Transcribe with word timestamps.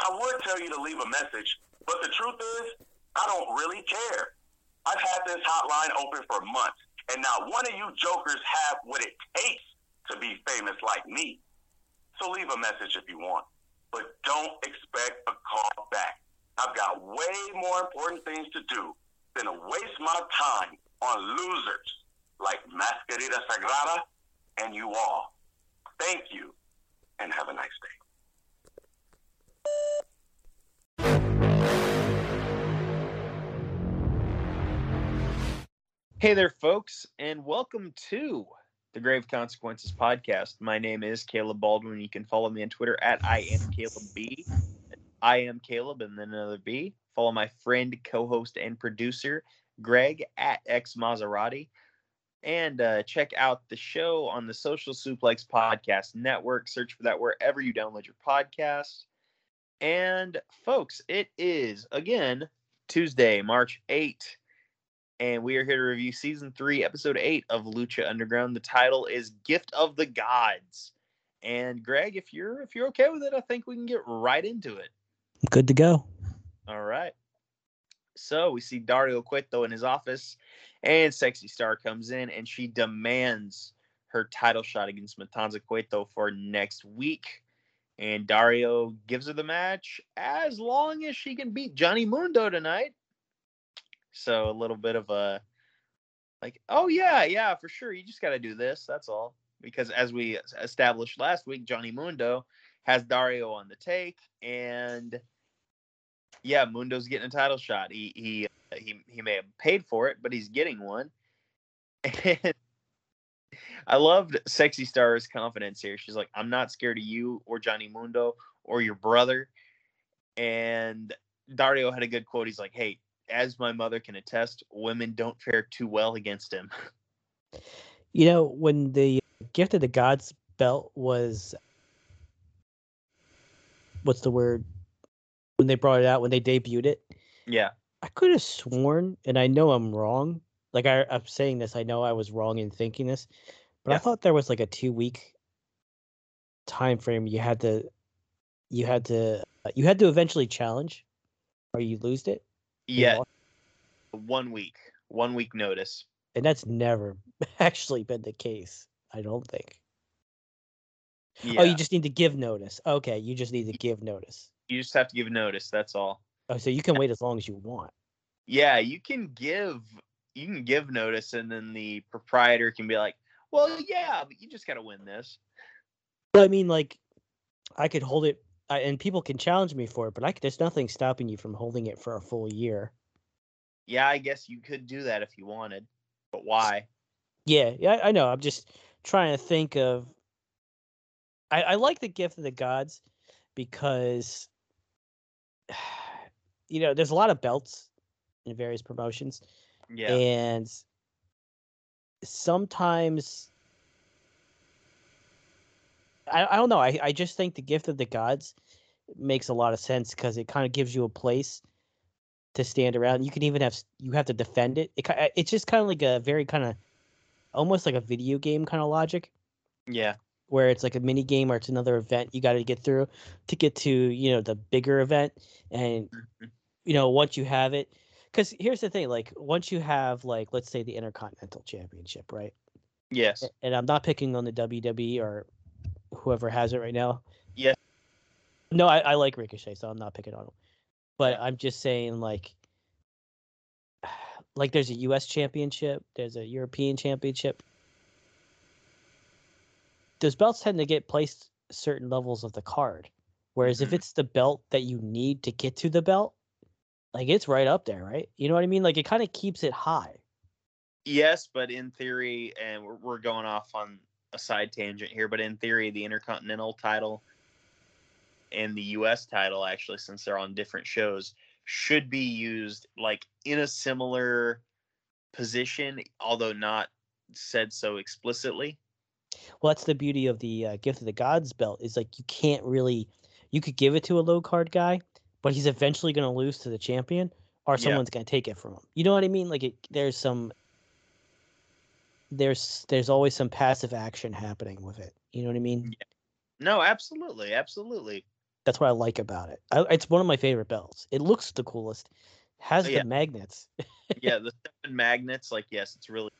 I 0.00 0.10
would 0.10 0.40
tell 0.42 0.60
you 0.60 0.70
to 0.70 0.80
leave 0.82 0.98
a 0.98 1.08
message, 1.08 1.58
but 1.86 1.96
the 2.02 2.08
truth 2.08 2.36
is, 2.60 2.86
I 3.16 3.24
don't 3.26 3.54
really 3.56 3.82
care. 3.82 4.34
I've 4.86 5.00
had 5.00 5.20
this 5.26 5.40
hotline 5.46 5.90
open 6.02 6.22
for 6.28 6.40
months, 6.44 6.80
and 7.12 7.22
not 7.22 7.50
one 7.50 7.64
of 7.66 7.74
you 7.74 7.88
jokers 7.96 8.40
have 8.44 8.78
what 8.84 9.02
it 9.02 9.14
takes 9.36 9.62
to 10.10 10.18
be 10.18 10.36
famous 10.48 10.76
like 10.84 11.06
me. 11.06 11.40
So 12.20 12.30
leave 12.30 12.50
a 12.50 12.58
message 12.58 12.96
if 12.96 13.08
you 13.08 13.18
want, 13.18 13.46
but 13.92 14.16
don't 14.24 14.52
expect 14.62 15.28
a 15.28 15.32
call 15.32 15.88
back. 15.90 16.20
I've 16.58 16.74
got 16.76 17.02
way 17.02 17.36
more 17.54 17.80
important 17.80 18.24
things 18.24 18.46
to 18.52 18.60
do 18.68 18.94
than 19.34 19.46
to 19.46 19.52
waste 19.52 19.98
my 20.00 20.20
time 20.30 20.76
on 21.02 21.36
losers 21.36 21.88
like 22.40 22.60
Mascarita 22.68 23.38
Sagrada 23.50 23.98
and 24.62 24.74
you 24.74 24.92
all. 24.92 25.34
Thank 25.98 26.24
you, 26.30 26.54
and 27.18 27.32
have 27.32 27.48
a 27.48 27.54
nice 27.54 27.64
day. 27.64 28.03
Hey 36.24 36.32
there, 36.32 36.48
folks, 36.48 37.04
and 37.18 37.44
welcome 37.44 37.92
to 38.08 38.46
the 38.94 39.00
Grave 39.00 39.28
Consequences 39.28 39.92
podcast. 39.92 40.54
My 40.58 40.78
name 40.78 41.02
is 41.02 41.22
Caleb 41.22 41.60
Baldwin. 41.60 42.00
You 42.00 42.08
can 42.08 42.24
follow 42.24 42.48
me 42.48 42.62
on 42.62 42.70
Twitter 42.70 42.96
at 43.02 43.22
I 43.22 43.40
am 43.52 43.60
Caleb 43.76 44.04
B. 44.14 44.46
I 45.20 45.42
am 45.42 45.60
Caleb 45.60 46.00
and 46.00 46.18
then 46.18 46.32
another 46.32 46.56
B. 46.56 46.94
Follow 47.14 47.30
my 47.30 47.48
friend, 47.62 47.94
co-host, 48.04 48.56
and 48.56 48.78
producer 48.80 49.44
Greg 49.82 50.24
at 50.38 50.60
X 50.66 50.94
Mauserratte, 50.94 51.68
and 52.42 52.80
uh, 52.80 53.02
check 53.02 53.32
out 53.36 53.68
the 53.68 53.76
show 53.76 54.24
on 54.24 54.46
the 54.46 54.54
Social 54.54 54.94
Suplex 54.94 55.46
Podcast 55.46 56.14
Network. 56.14 56.68
Search 56.68 56.94
for 56.94 57.02
that 57.02 57.20
wherever 57.20 57.60
you 57.60 57.74
download 57.74 58.06
your 58.06 58.16
podcast. 58.26 59.04
And 59.80 60.40
folks, 60.64 61.00
it 61.08 61.28
is 61.36 61.86
again 61.92 62.48
Tuesday, 62.88 63.42
March 63.42 63.80
8th 63.88 64.36
and 65.20 65.42
we 65.42 65.56
are 65.56 65.64
here 65.64 65.76
to 65.76 65.82
review 65.82 66.12
season 66.12 66.52
three, 66.56 66.84
episode 66.84 67.16
eight 67.18 67.44
of 67.48 67.64
Lucha 67.64 68.08
Underground. 68.08 68.54
The 68.54 68.60
title 68.60 69.06
is 69.06 69.30
Gift 69.46 69.72
of 69.72 69.96
the 69.96 70.06
Gods. 70.06 70.92
And 71.42 71.82
Greg, 71.82 72.16
if 72.16 72.32
you're 72.32 72.62
if 72.62 72.74
you're 72.74 72.88
okay 72.88 73.08
with 73.10 73.22
it, 73.22 73.32
I 73.34 73.40
think 73.40 73.66
we 73.66 73.76
can 73.76 73.86
get 73.86 74.00
right 74.06 74.44
into 74.44 74.76
it. 74.76 74.88
Good 75.50 75.68
to 75.68 75.74
go. 75.74 76.04
All 76.66 76.82
right. 76.82 77.12
So 78.16 78.50
we 78.50 78.60
see 78.60 78.78
Dario 78.78 79.22
Cueto 79.22 79.64
in 79.64 79.70
his 79.70 79.84
office, 79.84 80.36
and 80.82 81.12
Sexy 81.12 81.48
Star 81.48 81.76
comes 81.76 82.10
in 82.10 82.30
and 82.30 82.48
she 82.48 82.66
demands 82.66 83.72
her 84.08 84.24
title 84.24 84.62
shot 84.62 84.88
against 84.88 85.18
Matanza 85.18 85.60
Cueto 85.64 86.08
for 86.14 86.30
next 86.30 86.84
week. 86.84 87.42
And 87.98 88.26
Dario 88.26 88.94
gives 89.06 89.28
her 89.28 89.32
the 89.32 89.44
match 89.44 90.00
as 90.16 90.58
long 90.58 91.04
as 91.04 91.16
she 91.16 91.36
can 91.36 91.50
beat 91.50 91.74
Johnny 91.74 92.04
Mundo 92.04 92.50
tonight. 92.50 92.92
So 94.12 94.50
a 94.50 94.52
little 94.52 94.76
bit 94.76 94.96
of 94.96 95.10
a 95.10 95.40
like, 96.42 96.60
oh 96.68 96.88
yeah, 96.88 97.24
yeah, 97.24 97.54
for 97.54 97.68
sure. 97.68 97.92
You 97.92 98.04
just 98.04 98.20
got 98.20 98.30
to 98.30 98.38
do 98.38 98.54
this. 98.54 98.84
That's 98.86 99.08
all. 99.08 99.34
Because 99.60 99.88
as 99.90 100.12
we 100.12 100.38
established 100.60 101.18
last 101.18 101.46
week, 101.46 101.64
Johnny 101.64 101.90
Mundo 101.90 102.44
has 102.82 103.02
Dario 103.02 103.50
on 103.52 103.66
the 103.68 103.76
take, 103.76 104.18
and 104.42 105.18
yeah, 106.42 106.66
Mundo's 106.66 107.08
getting 107.08 107.26
a 107.26 107.30
title 107.30 107.56
shot. 107.56 107.90
He 107.90 108.12
he 108.14 108.46
he 108.76 109.02
he 109.06 109.22
may 109.22 109.36
have 109.36 109.46
paid 109.58 109.86
for 109.86 110.08
it, 110.08 110.18
but 110.22 110.32
he's 110.32 110.48
getting 110.48 110.80
one. 110.80 111.10
And 112.24 112.54
I 113.86 113.96
loved 113.96 114.38
Sexy 114.46 114.84
Star's 114.84 115.26
confidence 115.26 115.80
here. 115.80 115.98
She's 115.98 116.16
like, 116.16 116.28
I'm 116.34 116.50
not 116.50 116.72
scared 116.72 116.98
of 116.98 117.04
you 117.04 117.42
or 117.46 117.58
Johnny 117.58 117.88
Mundo 117.88 118.34
or 118.62 118.80
your 118.80 118.94
brother. 118.94 119.48
And 120.36 121.14
Dario 121.54 121.90
had 121.90 122.02
a 122.02 122.06
good 122.08 122.26
quote. 122.26 122.46
He's 122.46 122.58
like, 122.58 122.72
Hey, 122.74 122.98
as 123.30 123.58
my 123.58 123.72
mother 123.72 124.00
can 124.00 124.16
attest, 124.16 124.62
women 124.72 125.14
don't 125.14 125.40
fare 125.40 125.62
too 125.70 125.86
well 125.86 126.14
against 126.14 126.52
him. 126.52 126.70
You 128.16 128.26
know, 128.26 128.44
when 128.44 128.92
the 128.92 129.18
gift 129.54 129.74
of 129.74 129.80
the 129.80 129.88
gods 129.88 130.32
belt 130.56 130.92
was 130.94 131.52
what's 134.04 134.20
the 134.20 134.30
word? 134.30 134.64
When 135.56 135.66
they 135.66 135.74
brought 135.74 135.98
it 135.98 136.06
out, 136.06 136.20
when 136.20 136.30
they 136.30 136.40
debuted 136.40 136.86
it, 136.86 137.02
Yeah. 137.46 137.70
I 138.02 138.08
could 138.08 138.30
have 138.30 138.42
sworn, 138.42 139.16
and 139.24 139.36
I 139.36 139.48
know 139.48 139.72
I'm 139.72 139.92
wrong. 139.92 140.40
Like 140.72 140.86
I, 140.86 141.04
I'm 141.10 141.26
saying 141.26 141.58
this, 141.58 141.74
I 141.74 141.82
know 141.82 142.04
I 142.04 142.12
was 142.12 142.30
wrong 142.30 142.58
in 142.58 142.70
thinking 142.70 143.08
this, 143.08 143.26
but 143.84 143.94
I 143.94 143.98
thought 143.98 144.22
there 144.22 144.34
was 144.34 144.48
like 144.48 144.60
a 144.60 144.66
two 144.66 144.92
week 144.92 145.34
time 146.66 146.98
frame. 146.98 147.26
You 147.26 147.38
had 147.38 147.60
to, 147.60 147.84
you 148.70 148.86
had 148.86 149.04
to, 149.06 149.42
uh, 149.64 149.70
you 149.74 149.84
had 149.84 149.98
to 150.00 150.08
eventually 150.08 150.46
challenge, 150.46 151.04
or 151.72 151.80
you 151.80 151.98
lose 151.98 152.26
it. 152.26 152.42
Yeah. 152.86 153.18
One 154.10 154.50
week. 154.50 154.76
One 155.08 155.34
week 155.34 155.54
notice. 155.54 156.04
and 156.34 156.44
that's 156.44 156.66
never 156.66 157.16
actually 157.60 158.04
been 158.04 158.22
the 158.22 158.32
case. 158.32 158.86
I 159.12 159.22
don't 159.22 159.46
think. 159.46 159.80
Yeah. 161.42 161.60
Oh, 161.60 161.64
you 161.64 161.74
just 161.74 161.92
need 161.92 162.04
to 162.04 162.08
give 162.08 162.36
notice. 162.36 162.80
Okay, 162.86 163.18
you 163.18 163.34
just 163.34 163.52
need 163.52 163.66
to 163.66 163.72
give 163.78 164.02
notice. 164.02 164.50
you 164.68 164.80
just 164.80 164.94
have 164.94 165.08
to 165.08 165.14
give 165.16 165.30
notice. 165.30 165.68
That's 165.70 165.94
all. 165.94 166.22
Oh, 166.48 166.58
so 166.58 166.70
you 166.70 166.82
can 166.82 166.96
wait 166.96 167.10
as 167.10 167.20
long 167.20 167.38
as 167.38 167.46
you 167.46 167.54
want. 167.56 167.90
Yeah, 168.46 168.78
you 168.78 169.00
can 169.00 169.30
give 169.34 169.82
you 170.34 170.46
can 170.46 170.64
give 170.64 170.90
notice, 170.90 171.32
and 171.32 171.50
then 171.50 171.72
the 171.72 172.02
proprietor 172.10 172.70
can 172.72 172.86
be 172.86 172.96
like, 172.96 173.14
"Well, 173.54 173.80
yeah, 173.80 174.24
but 174.26 174.40
you 174.40 174.48
just 174.48 174.66
got 174.66 174.74
to 174.74 174.82
win 174.82 175.04
this." 175.04 175.38
But 176.32 176.42
I 176.42 176.48
mean, 176.48 176.66
like, 176.66 176.98
I 177.76 177.88
could 177.88 178.02
hold 178.02 178.26
it, 178.26 178.42
I, 178.68 178.80
and 178.80 178.98
people 178.98 179.22
can 179.22 179.38
challenge 179.38 179.74
me 179.74 179.86
for 179.86 180.08
it, 180.08 180.14
but 180.14 180.24
I, 180.24 180.30
c- 180.30 180.38
there's 180.42 180.58
nothing 180.58 180.88
stopping 180.88 181.28
you 181.28 181.36
from 181.36 181.54
holding 181.54 181.86
it 181.86 181.98
for 181.98 182.16
a 182.16 182.20
full 182.20 182.52
year. 182.52 182.92
Yeah, 183.86 184.08
I 184.08 184.18
guess 184.18 184.48
you 184.48 184.60
could 184.60 184.86
do 184.86 185.04
that 185.04 185.22
if 185.22 185.38
you 185.38 185.46
wanted, 185.46 185.86
but 186.32 186.44
why? 186.44 186.86
Yeah, 187.46 187.72
yeah, 187.78 187.92
I 187.92 188.08
I 188.08 188.12
know. 188.12 188.28
I'm 188.28 188.40
just 188.40 188.70
trying 189.02 189.36
to 189.36 189.42
think 189.42 189.76
of. 189.76 190.06
I, 191.50 191.62
I 191.62 191.74
like 191.76 192.00
the 192.00 192.08
gift 192.08 192.38
of 192.38 192.44
the 192.44 192.50
gods 192.50 193.00
because, 193.54 194.48
you 196.68 196.80
know, 196.80 196.94
there's 196.94 197.10
a 197.10 197.14
lot 197.14 197.30
of 197.30 197.40
belts 197.40 197.90
in 198.46 198.56
various 198.56 198.82
promotions, 198.82 199.42
Yeah, 199.88 200.12
and 200.12 200.66
sometimes 202.24 203.50
I, 206.30 206.46
I 206.50 206.56
don't 206.56 206.68
know. 206.68 206.78
I, 206.78 206.98
I 207.02 207.12
just 207.12 207.36
think 207.36 207.54
the 207.54 207.62
gift 207.62 207.88
of 207.88 207.96
the 207.96 208.06
gods 208.06 208.54
makes 209.16 209.48
a 209.48 209.54
lot 209.54 209.72
of 209.72 209.80
sense 209.80 210.14
because 210.14 210.38
it 210.38 210.48
kind 210.48 210.66
of 210.66 210.72
gives 210.72 210.94
you 210.94 211.04
a 211.04 211.08
place 211.08 211.62
to 212.54 212.64
stand 212.64 212.96
around. 212.96 213.24
You 213.24 213.30
can 213.30 213.42
even 213.42 213.62
have 213.62 213.76
you 213.98 214.12
have 214.12 214.26
to 214.26 214.32
defend 214.32 214.78
it. 214.78 214.90
It 214.96 215.06
it's 215.36 215.50
just 215.50 215.66
kind 215.66 215.80
of 215.82 215.88
like 215.88 216.02
a 216.02 216.20
very 216.20 216.44
kind 216.44 216.64
of 216.64 216.76
almost 217.52 217.86
like 217.86 217.94
a 217.94 218.00
video 218.00 218.38
game 218.38 218.64
kind 218.64 218.82
of 218.82 218.88
logic 218.88 219.30
yeah, 219.86 220.14
where 220.48 220.70
it's 220.70 220.82
like 220.82 220.94
a 220.94 221.00
mini 221.00 221.22
game 221.22 221.50
or 221.50 221.56
it's 221.56 221.68
another 221.68 221.96
event 221.96 222.34
you 222.34 222.40
got 222.40 222.54
to 222.54 222.64
get 222.64 222.78
through 222.78 223.08
to 223.48 223.56
get 223.56 223.74
to 223.74 223.90
you 223.90 224.32
know 224.32 224.40
the 224.40 224.54
bigger 224.54 225.00
event 225.00 225.32
and 225.70 226.08
Mhm. 226.10 226.50
you 226.84 226.94
know 226.94 227.10
once 227.10 227.36
you 227.36 227.44
have 227.44 227.74
it 227.74 227.92
because 228.34 228.52
here's 228.58 228.80
the 228.80 228.90
thing: 228.90 229.08
like 229.08 229.32
once 229.36 229.70
you 229.70 229.78
have 229.78 230.24
like 230.24 230.48
let's 230.52 230.68
say 230.70 230.82
the 230.82 230.96
Intercontinental 230.96 231.62
Championship, 231.62 232.32
right? 232.32 232.52
Yes. 233.10 233.44
And 233.62 233.76
I'm 233.76 233.86
not 233.86 234.02
picking 234.02 234.34
on 234.34 234.44
the 234.44 234.52
WWE 234.52 235.20
or 235.20 235.46
whoever 236.16 236.48
has 236.48 236.72
it 236.72 236.78
right 236.78 236.94
now. 236.94 237.20
Yes. 237.54 237.76
No, 238.72 238.88
I, 238.88 238.98
I 238.98 239.14
like 239.14 239.36
Ricochet, 239.36 239.76
so 239.76 239.88
I'm 239.88 239.98
not 239.98 240.14
picking 240.14 240.34
on 240.34 240.44
him. 240.46 240.50
But 241.16 241.38
I'm 241.40 241.56
just 241.56 241.80
saying, 241.80 242.18
like, 242.18 242.52
like 244.56 244.72
there's 244.72 244.90
a 244.90 244.94
U.S. 244.94 245.26
Championship, 245.26 246.04
there's 246.16 246.34
a 246.34 246.44
European 246.44 246.96
Championship. 246.96 247.62
Those 250.18 250.34
belts 250.34 250.60
tend 250.60 250.78
to 250.78 250.86
get 250.86 251.06
placed 251.06 251.50
certain 251.70 252.10
levels 252.10 252.42
of 252.42 252.52
the 252.52 252.62
card, 252.62 253.08
whereas 253.54 253.80
if 253.80 253.90
Mhm. 253.90 253.94
it's 253.94 254.12
the 254.12 254.24
belt 254.24 254.62
that 254.70 254.82
you 254.82 254.98
need 255.02 255.44
to 255.44 255.52
get 255.52 255.76
to 255.76 255.88
the 255.88 256.02
belt, 256.02 256.34
like 257.14 257.28
it's 257.28 257.48
right 257.48 257.66
up 257.66 257.84
there, 257.84 258.04
right? 258.04 258.28
You 258.36 258.48
know 258.48 258.54
what 258.54 258.64
I 258.64 258.66
mean? 258.66 258.82
Like 258.82 258.98
it 258.98 259.04
kind 259.04 259.22
of 259.22 259.32
keeps 259.32 259.62
it 259.62 259.72
high. 259.72 260.16
Yes, 261.04 261.48
but 261.52 261.70
in 261.70 261.90
theory, 261.92 262.52
and 262.62 262.82
we're, 263.02 263.18
going 263.18 263.46
off 263.46 263.70
on 263.74 263.98
a 264.32 264.38
side 264.38 264.72
tangent 264.72 265.10
here, 265.10 265.28
but 265.28 265.40
in 265.40 265.56
theory, 265.56 265.90
the 265.90 266.04
Intercontinental 266.04 266.72
title 266.72 267.22
and 268.52 268.74
the 268.74 268.82
U.S. 268.82 269.26
title, 269.26 269.64
actually, 269.64 269.98
since 269.98 270.24
they're 270.24 270.38
on 270.38 270.54
different 270.54 270.86
shows, 270.86 271.34
should 271.66 272.08
be 272.08 272.20
used 272.20 272.86
like 272.98 273.26
in 273.44 273.58
a 273.60 273.66
similar 273.66 274.60
position, 275.32 276.00
although 276.20 276.52
not 276.52 276.88
said 277.32 277.72
so 277.72 277.98
explicitly. 277.98 278.78
Well, 279.60 279.72
that's 279.72 279.84
the 279.84 279.94
beauty 279.94 280.26
of 280.26 280.38
the 280.38 280.66
uh, 280.66 280.76
gift 280.80 281.00
of 281.00 281.06
the 281.06 281.12
gods 281.12 281.52
belt 281.52 281.80
is 281.82 281.96
like 281.96 282.18
you 282.18 282.24
can't 282.26 282.62
really, 282.64 283.08
you 283.50 283.60
could 283.60 283.76
give 283.76 283.94
it 283.94 284.04
to 284.04 284.18
a 284.18 284.22
low 284.22 284.40
card 284.40 284.70
guy, 284.70 285.00
but 285.44 285.52
he's 285.52 285.66
eventually 285.66 286.14
going 286.14 286.24
to 286.24 286.30
lose 286.30 286.58
to 286.60 286.70
the 286.70 286.78
champion, 286.78 287.30
or 287.66 287.76
Yeah. 287.76 287.82
someone's 287.84 288.08
going 288.08 288.24
to 288.24 288.30
take 288.30 288.48
it 288.48 288.56
from 288.56 288.72
him. 288.72 288.80
You 288.94 289.04
know 289.04 289.12
what 289.12 289.24
I 289.24 289.28
mean? 289.28 289.50
Like 289.50 289.62
it, 289.62 289.74
there's 289.90 290.16
some, 290.16 290.52
there's 292.30 292.86
there's 292.88 293.10
always 293.10 293.34
some 293.34 293.50
passive 293.50 293.92
action 293.92 294.32
happening 294.32 294.82
with 294.82 294.98
it. 294.98 295.14
You 295.32 295.42
know 295.42 295.48
what 295.48 295.56
I 295.56 295.60
mean? 295.60 295.94
No, 296.60 296.80
absolutely, 296.80 297.52
absolutely. 297.52 298.24
That's 298.64 298.80
what 298.80 298.86
I 298.86 298.92
like 298.92 299.18
about 299.18 299.50
it. 299.50 299.62
I, 299.70 299.84
it's 299.90 300.08
one 300.08 300.22
of 300.22 300.26
my 300.26 300.38
favorite 300.38 300.68
belts. 300.68 301.06
It 301.10 301.20
looks 301.20 301.52
the 301.52 301.62
coolest. 301.62 302.08
Has 302.58 302.86
Oh, 302.86 302.90
the 302.90 303.02
magnets. 303.02 303.68
yeah, 304.22 304.38
the 304.38 304.50
seven 304.66 304.96
magnets, 304.96 305.52
like 305.52 305.66
yes, 305.70 305.94
it's 305.94 306.08
really 306.08 306.30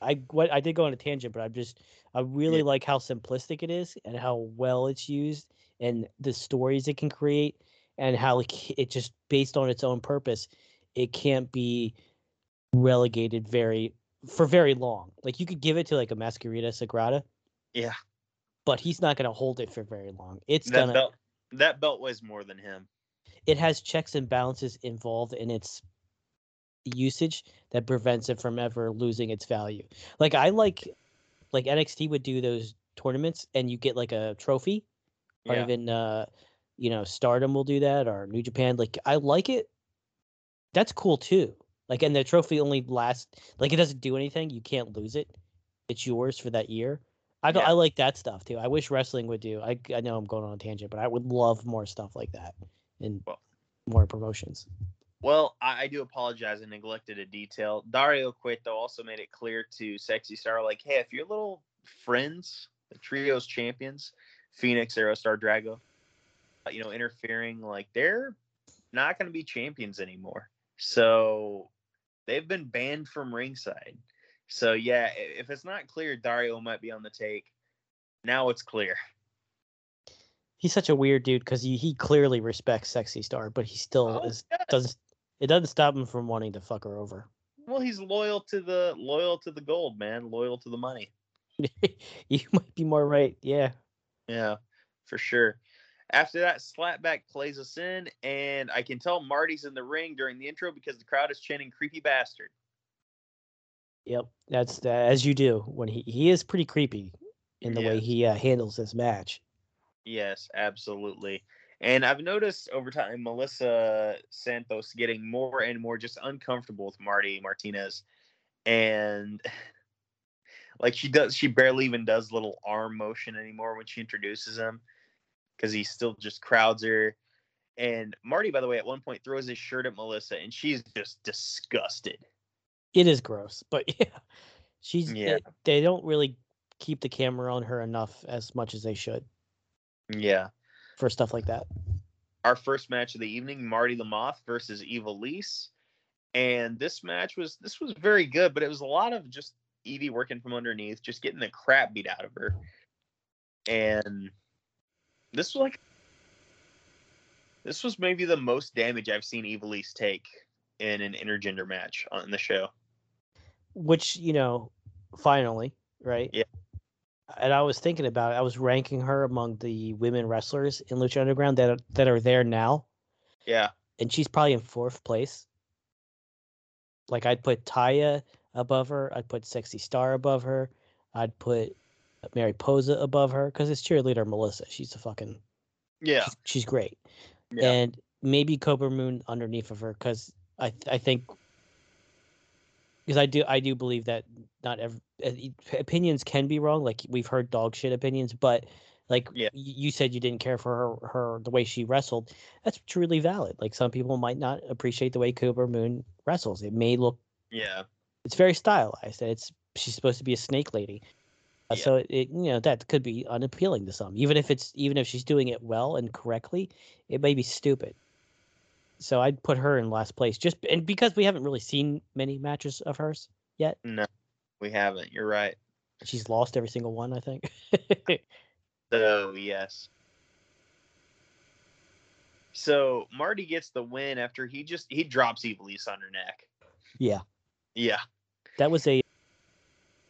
I 0.00 0.14
what 0.30 0.50
I 0.50 0.60
did 0.60 0.74
go 0.74 0.86
on 0.86 0.92
a 0.92 0.96
tangent, 0.96 1.34
but 1.34 1.40
I'm 1.42 1.52
just 1.52 1.82
I 2.14 2.20
really 2.20 2.60
Yeah. 2.60 2.62
like 2.62 2.84
how 2.84 2.98
simplistic 2.98 3.62
it 3.62 3.70
is 3.70 3.98
and 4.04 4.16
how 4.16 4.36
well 4.36 4.86
it's 4.86 5.08
used 5.08 5.52
and 5.78 6.08
the 6.18 6.32
stories 6.32 6.88
it 6.88 6.96
can 6.96 7.10
create 7.10 7.56
and 8.00 8.16
how 8.16 8.40
it, 8.40 8.52
it 8.76 8.90
just 8.90 9.12
based 9.28 9.56
on 9.56 9.70
its 9.70 9.84
own 9.84 10.00
purpose, 10.00 10.48
it 10.96 11.12
can't 11.12 11.52
be 11.52 11.94
relegated 12.72 13.46
very 13.48 13.94
for 14.28 14.46
very 14.46 14.74
long. 14.74 15.12
Like 15.22 15.38
you 15.38 15.46
could 15.46 15.60
give 15.60 15.76
it 15.76 15.86
to 15.88 15.96
like 15.96 16.10
a 16.10 16.16
Mascarita 16.16 16.68
Sagrada, 16.72 17.22
yeah. 17.74 17.92
but 18.66 18.80
he's 18.80 19.00
not 19.00 19.16
going 19.16 19.28
to 19.28 19.32
hold 19.32 19.60
it 19.60 19.72
for 19.72 19.82
very 19.84 20.12
long. 20.12 20.40
It's 20.48 20.68
That 20.70 20.76
gonna 20.80 20.92
belt, 20.92 21.14
that 21.52 21.80
belt 21.80 22.00
weighs 22.00 22.22
more 22.22 22.42
than 22.42 22.58
him. 22.58 22.88
it 23.46 23.58
has 23.58 23.80
checks 23.82 24.14
and 24.14 24.28
balances 24.28 24.76
involved 24.82 25.32
in 25.32 25.50
its 25.50 25.82
usage 26.84 27.44
that 27.72 27.86
prevents 27.86 28.28
it 28.28 28.40
from 28.40 28.58
ever 28.58 28.90
losing 28.90 29.30
its 29.30 29.44
value. 29.44 29.82
Like 30.18 30.34
I 30.34 30.48
like 30.50 30.88
like 31.52 31.66
NXT 31.66 32.08
would 32.10 32.22
do 32.22 32.40
those 32.40 32.74
tournaments 32.96 33.46
and 33.54 33.70
you 33.70 33.76
get 33.76 33.96
like 33.96 34.12
a 34.12 34.34
trophy 34.38 34.84
or 35.48 35.54
Yeah. 35.56 35.62
even 35.64 35.88
uh 35.88 36.26
you 36.80 36.90
know 36.90 37.04
Stardom 37.04 37.54
will 37.54 37.62
do 37.64 37.80
that 37.80 38.08
or 38.08 38.26
New 38.26 38.42
Japan 38.42 38.76
like 38.76 38.98
I 39.04 39.16
like 39.16 39.48
it. 39.48 39.68
That's 40.72 40.92
cool 40.92 41.18
too. 41.18 41.54
Like 41.88 42.02
and 42.02 42.16
the 42.16 42.24
trophy 42.24 42.58
only 42.58 42.82
lasts 42.88 43.28
like 43.58 43.72
it 43.72 43.76
doesn't 43.76 44.00
do 44.00 44.16
anything. 44.16 44.50
You 44.50 44.62
can't 44.62 44.96
lose 44.96 45.14
it. 45.14 45.28
It's 45.88 46.06
yours 46.06 46.38
for 46.38 46.50
that 46.50 46.70
year. 46.70 47.00
I 47.42 47.50
Yeah. 47.50 47.60
I 47.60 47.72
like 47.72 47.96
that 47.96 48.16
stuff 48.16 48.44
too. 48.44 48.56
I 48.56 48.66
wish 48.66 48.90
wrestling 48.90 49.26
would 49.26 49.40
do. 49.40 49.60
I 49.60 49.78
I 49.94 50.00
know 50.00 50.16
I'm 50.16 50.24
going 50.24 50.42
on 50.44 50.54
a 50.54 50.56
tangent, 50.56 50.90
but 50.90 51.00
I 51.00 51.06
would 51.06 51.26
love 51.26 51.64
more 51.66 51.84
stuff 51.86 52.16
like 52.16 52.32
that 52.32 52.54
and 53.00 53.22
Well- 53.26 53.40
more 53.86 54.06
promotions. 54.06 54.66
Well, 55.22 55.56
I, 55.60 55.82
I 55.82 55.86
do 55.86 56.00
apologize. 56.00 56.62
I 56.62 56.64
neglected 56.64 57.18
a 57.18 57.26
detail. 57.26 57.84
Dario 57.90 58.32
Cueto 58.32 58.72
also 58.74 59.02
made 59.02 59.20
it 59.20 59.30
clear 59.32 59.66
to 59.76 59.98
Sexy 59.98 60.34
Star, 60.34 60.64
like, 60.64 60.80
hey, 60.82 60.94
if 60.94 61.12
your 61.12 61.26
little 61.26 61.62
friends, 62.06 62.68
the 62.90 62.96
trios 62.98 63.46
champions, 63.46 64.12
Fénix, 64.58 64.96
Aerostar, 64.96 65.38
Drago, 65.38 65.78
you 66.74 66.82
know, 66.82 66.90
interfering, 66.92 67.60
like, 67.60 67.88
they're 67.92 68.36
not 68.92 69.18
going 69.18 69.26
to 69.26 69.32
be 69.32 69.42
champions 69.44 70.00
anymore. 70.00 70.50
So 70.78 71.70
they've 72.26 72.46
been 72.46 72.64
banned 72.64 73.08
from 73.08 73.34
ringside. 73.34 73.96
So 74.48 74.72
yeah, 74.72 75.10
if 75.16 75.48
it's 75.50 75.64
not 75.64 75.86
clear, 75.86 76.16
Dario 76.16 76.60
might 76.60 76.80
be 76.80 76.90
on 76.90 77.02
the 77.02 77.10
take. 77.10 77.44
Now 78.24 78.48
it's 78.48 78.62
clear. 78.62 78.96
He's 80.58 80.72
such 80.72 80.88
a 80.88 80.94
weird 80.94 81.22
dude 81.22 81.44
because 81.44 81.62
he, 81.62 81.76
he 81.76 81.94
clearly 81.94 82.40
respects 82.40 82.90
Sexy 82.90 83.22
Star, 83.22 83.48
but 83.48 83.64
he 83.64 83.78
still 83.78 84.20
Oh, 84.22 84.26
is 84.26 84.44
yeah. 84.50 84.58
doesn't. 84.68 84.96
It 85.38 85.46
doesn't 85.46 85.68
stop 85.68 85.94
him 85.96 86.04
from 86.04 86.28
wanting 86.28 86.52
to 86.52 86.60
fuck 86.60 86.84
her 86.84 86.98
over. 86.98 87.28
Well, 87.66 87.80
he's 87.80 87.98
loyal 88.00 88.40
to 88.50 88.60
the 88.60 88.94
loyal 88.98 89.38
to 89.38 89.50
the 89.50 89.60
gold, 89.62 89.98
man. 89.98 90.30
Loyal 90.30 90.58
to 90.58 90.68
the 90.68 90.76
money. 90.76 91.12
you 92.28 92.40
might 92.52 92.74
be 92.74 92.84
more 92.84 93.06
right. 93.06 93.36
Yeah. 93.40 93.70
Yeah, 94.28 94.56
for 95.06 95.16
sure. 95.16 95.58
After 96.12 96.40
that, 96.40 96.58
Slapback 96.58 97.20
plays 97.30 97.58
us 97.58 97.78
in, 97.78 98.08
and 98.22 98.70
I 98.70 98.82
can 98.82 98.98
tell 98.98 99.20
Marty's 99.20 99.64
in 99.64 99.74
the 99.74 99.82
ring 99.82 100.16
during 100.16 100.38
the 100.38 100.48
intro 100.48 100.72
because 100.72 100.98
the 100.98 101.04
crowd 101.04 101.30
is 101.30 101.40
chanting 101.40 101.70
"creepy 101.70 102.00
bastard." 102.00 102.50
Yep. 104.06 104.26
That's 104.48 104.84
uh, 104.84 104.88
as 104.88 105.24
you 105.24 105.34
do 105.34 105.60
when 105.66 105.88
he 105.88 106.02
he 106.06 106.30
is 106.30 106.42
pretty 106.42 106.64
creepy 106.64 107.12
in 107.60 107.74
the 107.74 107.82
way 107.82 108.00
he 108.00 108.24
uh, 108.26 108.34
handles 108.34 108.76
this 108.76 108.94
match. 108.94 109.40
Yes, 110.04 110.48
absolutely. 110.54 111.44
And 111.82 112.04
I've 112.04 112.20
noticed 112.20 112.68
over 112.70 112.90
time 112.90 113.22
Melissa 113.22 114.16
Santos 114.30 114.92
getting 114.92 115.30
more 115.30 115.62
and 115.62 115.80
more 115.80 115.96
just 115.96 116.18
uncomfortable 116.22 116.86
with 116.86 117.00
Marty 117.00 117.38
Martinez, 117.40 118.02
and 118.66 119.40
like 120.80 120.94
she 120.94 121.08
does, 121.08 121.36
she 121.36 121.46
barely 121.46 121.84
even 121.84 122.04
does 122.04 122.32
little 122.32 122.58
arm 122.64 122.96
motion 122.96 123.36
anymore 123.36 123.76
when 123.76 123.86
she 123.86 124.00
introduces 124.00 124.58
him 124.58 124.80
because 125.60 125.72
he 125.72 125.84
still 125.84 126.14
just 126.18 126.40
crowds 126.40 126.82
her. 126.82 127.14
And 127.76 128.16
Marty, 128.24 128.50
by 128.50 128.60
the 128.60 128.66
way, 128.66 128.78
at 128.78 128.86
one 128.86 129.00
point 129.00 129.22
throws 129.22 129.46
his 129.46 129.58
shirt 129.58 129.84
at 129.86 129.94
Melissa, 129.94 130.36
and 130.38 130.52
she's 130.52 130.82
just 130.96 131.22
disgusted. 131.22 132.18
It 132.94 133.06
is 133.06 133.20
gross, 133.20 133.62
but 133.70 133.84
yeah, 134.00 134.18
she's 134.80 135.12
Yeah. 135.12 135.36
They, 135.64 135.76
they 135.76 135.80
don't 135.82 136.04
really 136.04 136.36
keep 136.78 137.00
the 137.00 137.08
camera 137.08 137.54
on 137.54 137.62
her 137.64 137.82
enough 137.82 138.24
as 138.26 138.54
much 138.54 138.74
as 138.74 138.82
they 138.82 138.94
should 138.94 139.24
Yeah. 140.08 140.48
for 140.96 141.10
stuff 141.10 141.34
like 141.34 141.46
that. 141.46 141.64
our 142.44 142.56
first 142.56 142.88
match 142.88 143.14
of 143.14 143.20
the 143.20 143.30
evening, 143.30 143.66
Marty 143.66 143.94
the 143.96 144.04
Moth 144.04 144.40
versus 144.46 144.82
Ivelisse. 144.82 145.68
And 146.32 146.78
this 146.78 147.04
match 147.04 147.36
was 147.36 147.56
this 147.60 147.80
was 147.80 147.92
very 147.92 148.24
good, 148.24 148.54
but 148.54 148.62
it 148.62 148.68
was 148.68 148.80
a 148.80 148.86
lot 148.86 149.12
of 149.12 149.28
just 149.28 149.52
Evie 149.84 150.10
working 150.10 150.40
from 150.40 150.54
underneath, 150.54 151.02
just 151.02 151.22
getting 151.22 151.40
the 151.40 151.48
crap 151.48 151.92
beat 151.92 152.06
out 152.06 152.24
of 152.24 152.32
her. 152.36 152.54
And 153.66 154.30
this 155.32 155.54
was 155.54 155.60
like 155.62 155.80
this 157.64 157.84
was 157.84 157.98
maybe 157.98 158.24
the 158.24 158.36
most 158.36 158.74
damage 158.74 159.08
I've 159.08 159.24
seen 159.24 159.58
Lise 159.62 159.92
take 159.92 160.26
in 160.78 161.00
an 161.02 161.12
intergender 161.12 161.66
match 161.68 162.06
on 162.10 162.30
the 162.30 162.38
show. 162.38 162.68
which 163.74 164.16
you 164.16 164.32
know 164.32 164.70
finally 165.18 165.74
right 166.02 166.30
Yeah. 166.32 166.44
and 167.38 167.52
i 167.52 167.60
was 167.62 167.78
thinking 167.78 168.06
about 168.06 168.32
it 168.32 168.36
i 168.36 168.40
was 168.40 168.56
ranking 168.58 169.00
her 169.00 169.24
among 169.24 169.56
the 169.58 169.92
women 169.94 170.26
wrestlers 170.26 170.80
in 170.88 170.98
lucha 170.98 171.20
underground 171.20 171.58
that 171.58 171.70
are, 171.70 171.76
that 171.94 172.08
are 172.08 172.20
there 172.20 172.44
now 172.44 172.86
Yeah. 173.46 173.70
and 173.98 174.10
she's 174.12 174.28
probably 174.28 174.52
in 174.54 174.60
fourth 174.60 175.02
place 175.04 175.46
like 177.08 177.26
i'd 177.26 177.42
put 177.42 177.64
taya 177.64 178.22
above 178.54 178.88
her 178.88 179.12
i'd 179.16 179.28
put 179.28 179.44
sexy 179.44 179.78
star 179.78 180.12
above 180.14 180.42
her 180.44 180.70
i'd 181.14 181.36
put 181.38 181.76
Mariposa 182.34 182.94
above 182.98 183.32
her 183.32 183.46
because 183.46 183.70
it's 183.70 183.82
cheerleader 183.82 184.26
melissa 184.26 184.64
she's 184.68 184.94
a 184.94 184.98
fucking 184.98 185.36
Yeah. 186.00 186.24
she's, 186.24 186.36
she's 186.44 186.64
great 186.64 186.98
Yeah. 187.50 187.70
and 187.70 187.96
maybe 188.22 188.56
Cobra 188.56 188.90
Moon 188.90 189.22
underneath 189.28 189.70
of 189.70 189.80
her 189.80 189.94
because 189.94 190.32
I 190.58 190.72
I 190.90 190.98
think 190.98 191.24
because 193.06 193.16
I 193.16 193.26
do 193.26 193.42
I 193.48 193.60
do 193.60 193.74
believe 193.74 194.04
that 194.04 194.24
not 194.62 194.78
every 194.78 195.00
uh, 195.24 195.30
opinions 195.78 196.22
can 196.22 196.46
be 196.46 196.58
wrong. 196.58 196.84
Like 196.84 197.00
we've 197.08 197.26
heard 197.26 197.50
dog 197.50 197.74
shit 197.74 197.92
opinions, 197.92 198.32
but 198.32 198.66
like 199.08 199.28
Yeah. 199.34 199.48
you 199.54 199.90
said 199.90 200.12
you 200.14 200.20
didn't 200.20 200.40
care 200.40 200.58
for 200.58 200.98
her 201.00 201.08
her 201.08 201.38
the 201.42 201.50
way 201.50 201.64
she 201.64 201.84
wrestled. 201.84 202.30
That's 202.64 202.78
truly 202.86 203.18
valid. 203.20 203.56
Like 203.58 203.74
some 203.74 203.90
people 203.90 204.16
might 204.18 204.38
not 204.38 204.60
appreciate 204.68 205.12
the 205.14 205.18
way 205.18 205.32
Cobra 205.32 205.66
Moon 205.66 206.04
wrestles. 206.26 206.62
It 206.62 206.72
may 206.74 206.96
look 206.96 207.18
Yeah. 207.50 207.84
it's 208.26 208.36
very 208.36 208.54
stylized. 208.54 209.22
It's 209.22 209.50
she's 209.76 209.94
supposed 209.94 210.18
to 210.18 210.24
be 210.24 210.34
a 210.34 210.36
snake 210.36 210.74
lady. 210.74 211.02
Uh, 211.70 211.74
Yeah. 211.76 211.82
So 211.82 211.96
it, 211.96 212.06
it 212.10 212.28
you 212.30 212.50
know 212.52 212.60
that 212.60 212.88
could 212.88 213.02
be 213.02 213.26
unappealing 213.28 213.86
to 213.86 213.92
some. 213.92 214.16
Even 214.16 214.36
if 214.36 214.50
it's 214.50 214.72
even 214.74 214.96
if 214.96 215.06
she's 215.06 215.24
doing 215.24 215.48
it 215.48 215.62
well 215.62 215.96
and 215.96 216.12
correctly, 216.12 216.70
it 217.08 217.20
may 217.20 217.34
be 217.34 217.42
stupid. 217.42 217.94
So 218.98 219.20
I'd 219.20 219.42
put 219.42 219.56
her 219.56 219.78
in 219.78 219.88
last 219.88 220.16
place 220.16 220.36
just 220.36 220.56
and 220.68 220.84
because 220.84 221.16
we 221.16 221.24
haven't 221.24 221.44
really 221.44 221.60
seen 221.60 222.02
many 222.14 222.38
matches 222.38 222.80
of 222.82 222.96
hers 222.96 223.28
yet. 223.56 223.78
No, 223.84 224.04
we 224.60 224.70
haven't. 224.70 225.12
You're 225.12 225.26
right. 225.26 225.54
She's 226.04 226.28
lost 226.28 226.56
every 226.56 226.68
single 226.68 226.92
one, 226.92 227.12
I 227.12 227.20
think. 227.20 227.50
So 228.92 229.34
yes. 229.36 229.88
So 232.52 233.06
Marty 233.16 233.46
gets 233.46 233.70
the 233.70 233.84
win 233.84 234.18
after 234.18 234.46
he 234.46 234.64
just 234.64 234.86
he 234.88 235.04
drops 235.04 235.42
Ivelisse 235.42 235.86
on 235.86 236.00
her 236.00 236.10
neck. 236.10 236.44
yeah. 236.98 237.20
Yeah. 237.76 238.00
That 238.58 238.72
was 238.72 238.86
a 238.88 239.00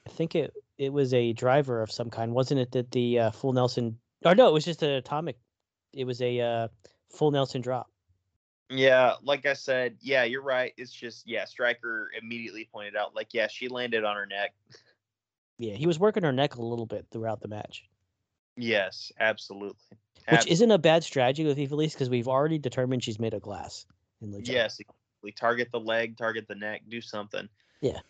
I 0.06 0.10
think 0.10 0.34
it 0.34 0.54
it 0.80 0.90
was 0.90 1.12
a 1.12 1.34
driver 1.34 1.82
of 1.82 1.92
some 1.92 2.08
kind, 2.08 2.32
wasn't 2.32 2.58
it 2.58 2.72
that 2.72 2.90
the 2.90 3.18
uh, 3.18 3.30
full 3.30 3.52
Nelson 3.52 3.98
or 4.24 4.34
no, 4.34 4.48
it 4.48 4.52
was 4.52 4.64
just 4.64 4.82
an 4.82 4.90
atomic 4.90 5.36
it 5.92 6.04
was 6.04 6.22
a 6.22 6.40
uh, 6.40 6.68
full 7.10 7.30
Nelson 7.30 7.60
drop. 7.60 7.90
Yeah, 8.70 9.14
like 9.22 9.46
I 9.46 9.52
said, 9.52 9.96
yeah, 10.00 10.24
you're 10.24 10.42
right. 10.42 10.72
It's 10.76 10.92
just 10.92 11.28
yeah, 11.28 11.44
Striker 11.44 12.10
immediately 12.20 12.68
pointed 12.72 12.96
out 12.96 13.14
like 13.14 13.34
yeah, 13.34 13.48
she 13.48 13.68
landed 13.68 14.04
on 14.04 14.16
her 14.16 14.26
neck. 14.26 14.54
Yeah, 15.58 15.74
he 15.74 15.86
was 15.86 15.98
working 15.98 16.22
her 16.22 16.32
neck 16.32 16.54
a 16.54 16.62
little 16.62 16.86
bit 16.86 17.06
throughout 17.10 17.42
the 17.42 17.48
match. 17.48 17.84
Yes, 18.56 19.12
absolutely. 19.20 19.76
Which 20.30 20.40
Abs- 20.40 20.46
isn't 20.46 20.70
a 20.70 20.78
bad 20.78 21.04
strategy 21.04 21.44
with 21.44 21.58
Ivelisse 21.58 21.92
because 21.92 22.08
we've 22.08 22.28
already 22.28 22.58
determined 22.58 23.04
she's 23.04 23.18
made 23.18 23.34
of 23.34 23.42
glass. 23.42 23.86
In. 24.22 24.40
Yes, 24.44 24.80
we 25.22 25.32
target 25.32 25.68
the 25.72 25.80
leg, 25.80 26.16
target 26.16 26.46
the 26.48 26.54
neck, 26.54 26.82
do 26.88 27.00
something. 27.00 27.48
Yeah. 27.80 28.00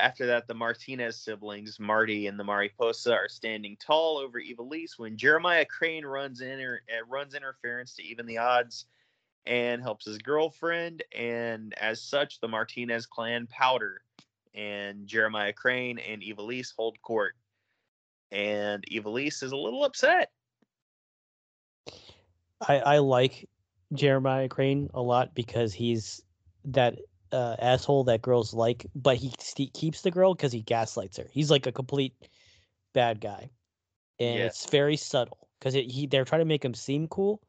After 0.00 0.26
that, 0.26 0.46
the 0.46 0.54
Martinez 0.54 1.16
siblings, 1.16 1.78
Marty 1.78 2.26
and 2.26 2.38
the 2.38 2.44
Mariposa, 2.44 3.12
are 3.12 3.28
standing 3.28 3.76
tall 3.76 4.18
over 4.18 4.40
Ivelisse 4.40 4.98
when 4.98 5.16
Jeremiah 5.16 5.66
Crane 5.66 6.06
runs 6.06 6.40
in 6.40 6.60
or 6.60 6.80
uh, 6.88 7.04
runs 7.06 7.34
interference 7.34 7.94
to 7.96 8.02
even 8.02 8.26
the 8.26 8.38
odds 8.38 8.86
and 9.46 9.82
helps 9.82 10.06
his 10.06 10.18
girlfriend. 10.18 11.04
And 11.16 11.74
as 11.78 12.00
such, 12.00 12.40
the 12.40 12.48
Martinez 12.48 13.06
clan 13.06 13.46
powder 13.46 14.02
and 14.54 15.06
Jeremiah 15.06 15.52
Crane 15.52 15.98
and 15.98 16.22
Ivelisse 16.22 16.72
hold 16.76 17.00
court. 17.02 17.34
And 18.32 18.84
Ivelisse 18.90 19.42
is 19.42 19.52
a 19.52 19.56
little 19.56 19.84
upset. 19.84 20.30
I, 22.66 22.78
I 22.78 22.98
like 22.98 23.48
Jeremiah 23.92 24.48
Crane 24.48 24.88
a 24.94 25.02
lot 25.02 25.34
because 25.34 25.72
he's 25.72 26.22
that 26.66 26.98
uh, 27.32 27.56
asshole 27.58 28.04
that 28.04 28.22
girls 28.22 28.54
like, 28.54 28.86
but 28.94 29.16
he 29.16 29.32
st- 29.38 29.72
keeps 29.74 30.02
the 30.02 30.10
girl 30.10 30.34
because 30.34 30.52
he 30.52 30.62
gaslights 30.62 31.16
her. 31.18 31.28
He's 31.30 31.50
like 31.50 31.66
a 31.66 31.72
complete 31.72 32.14
bad 32.94 33.20
guy, 33.20 33.50
and 34.20 34.42
Yeah. 34.42 34.44
it's 34.44 34.66
very 34.70 34.96
subtle 34.96 35.48
because 35.58 35.74
he 35.74 36.06
they're 36.06 36.24
trying 36.26 36.40
to 36.42 36.44
make 36.46 36.64
him 36.64 36.74
seem 36.74 37.08
cool, 37.08 37.42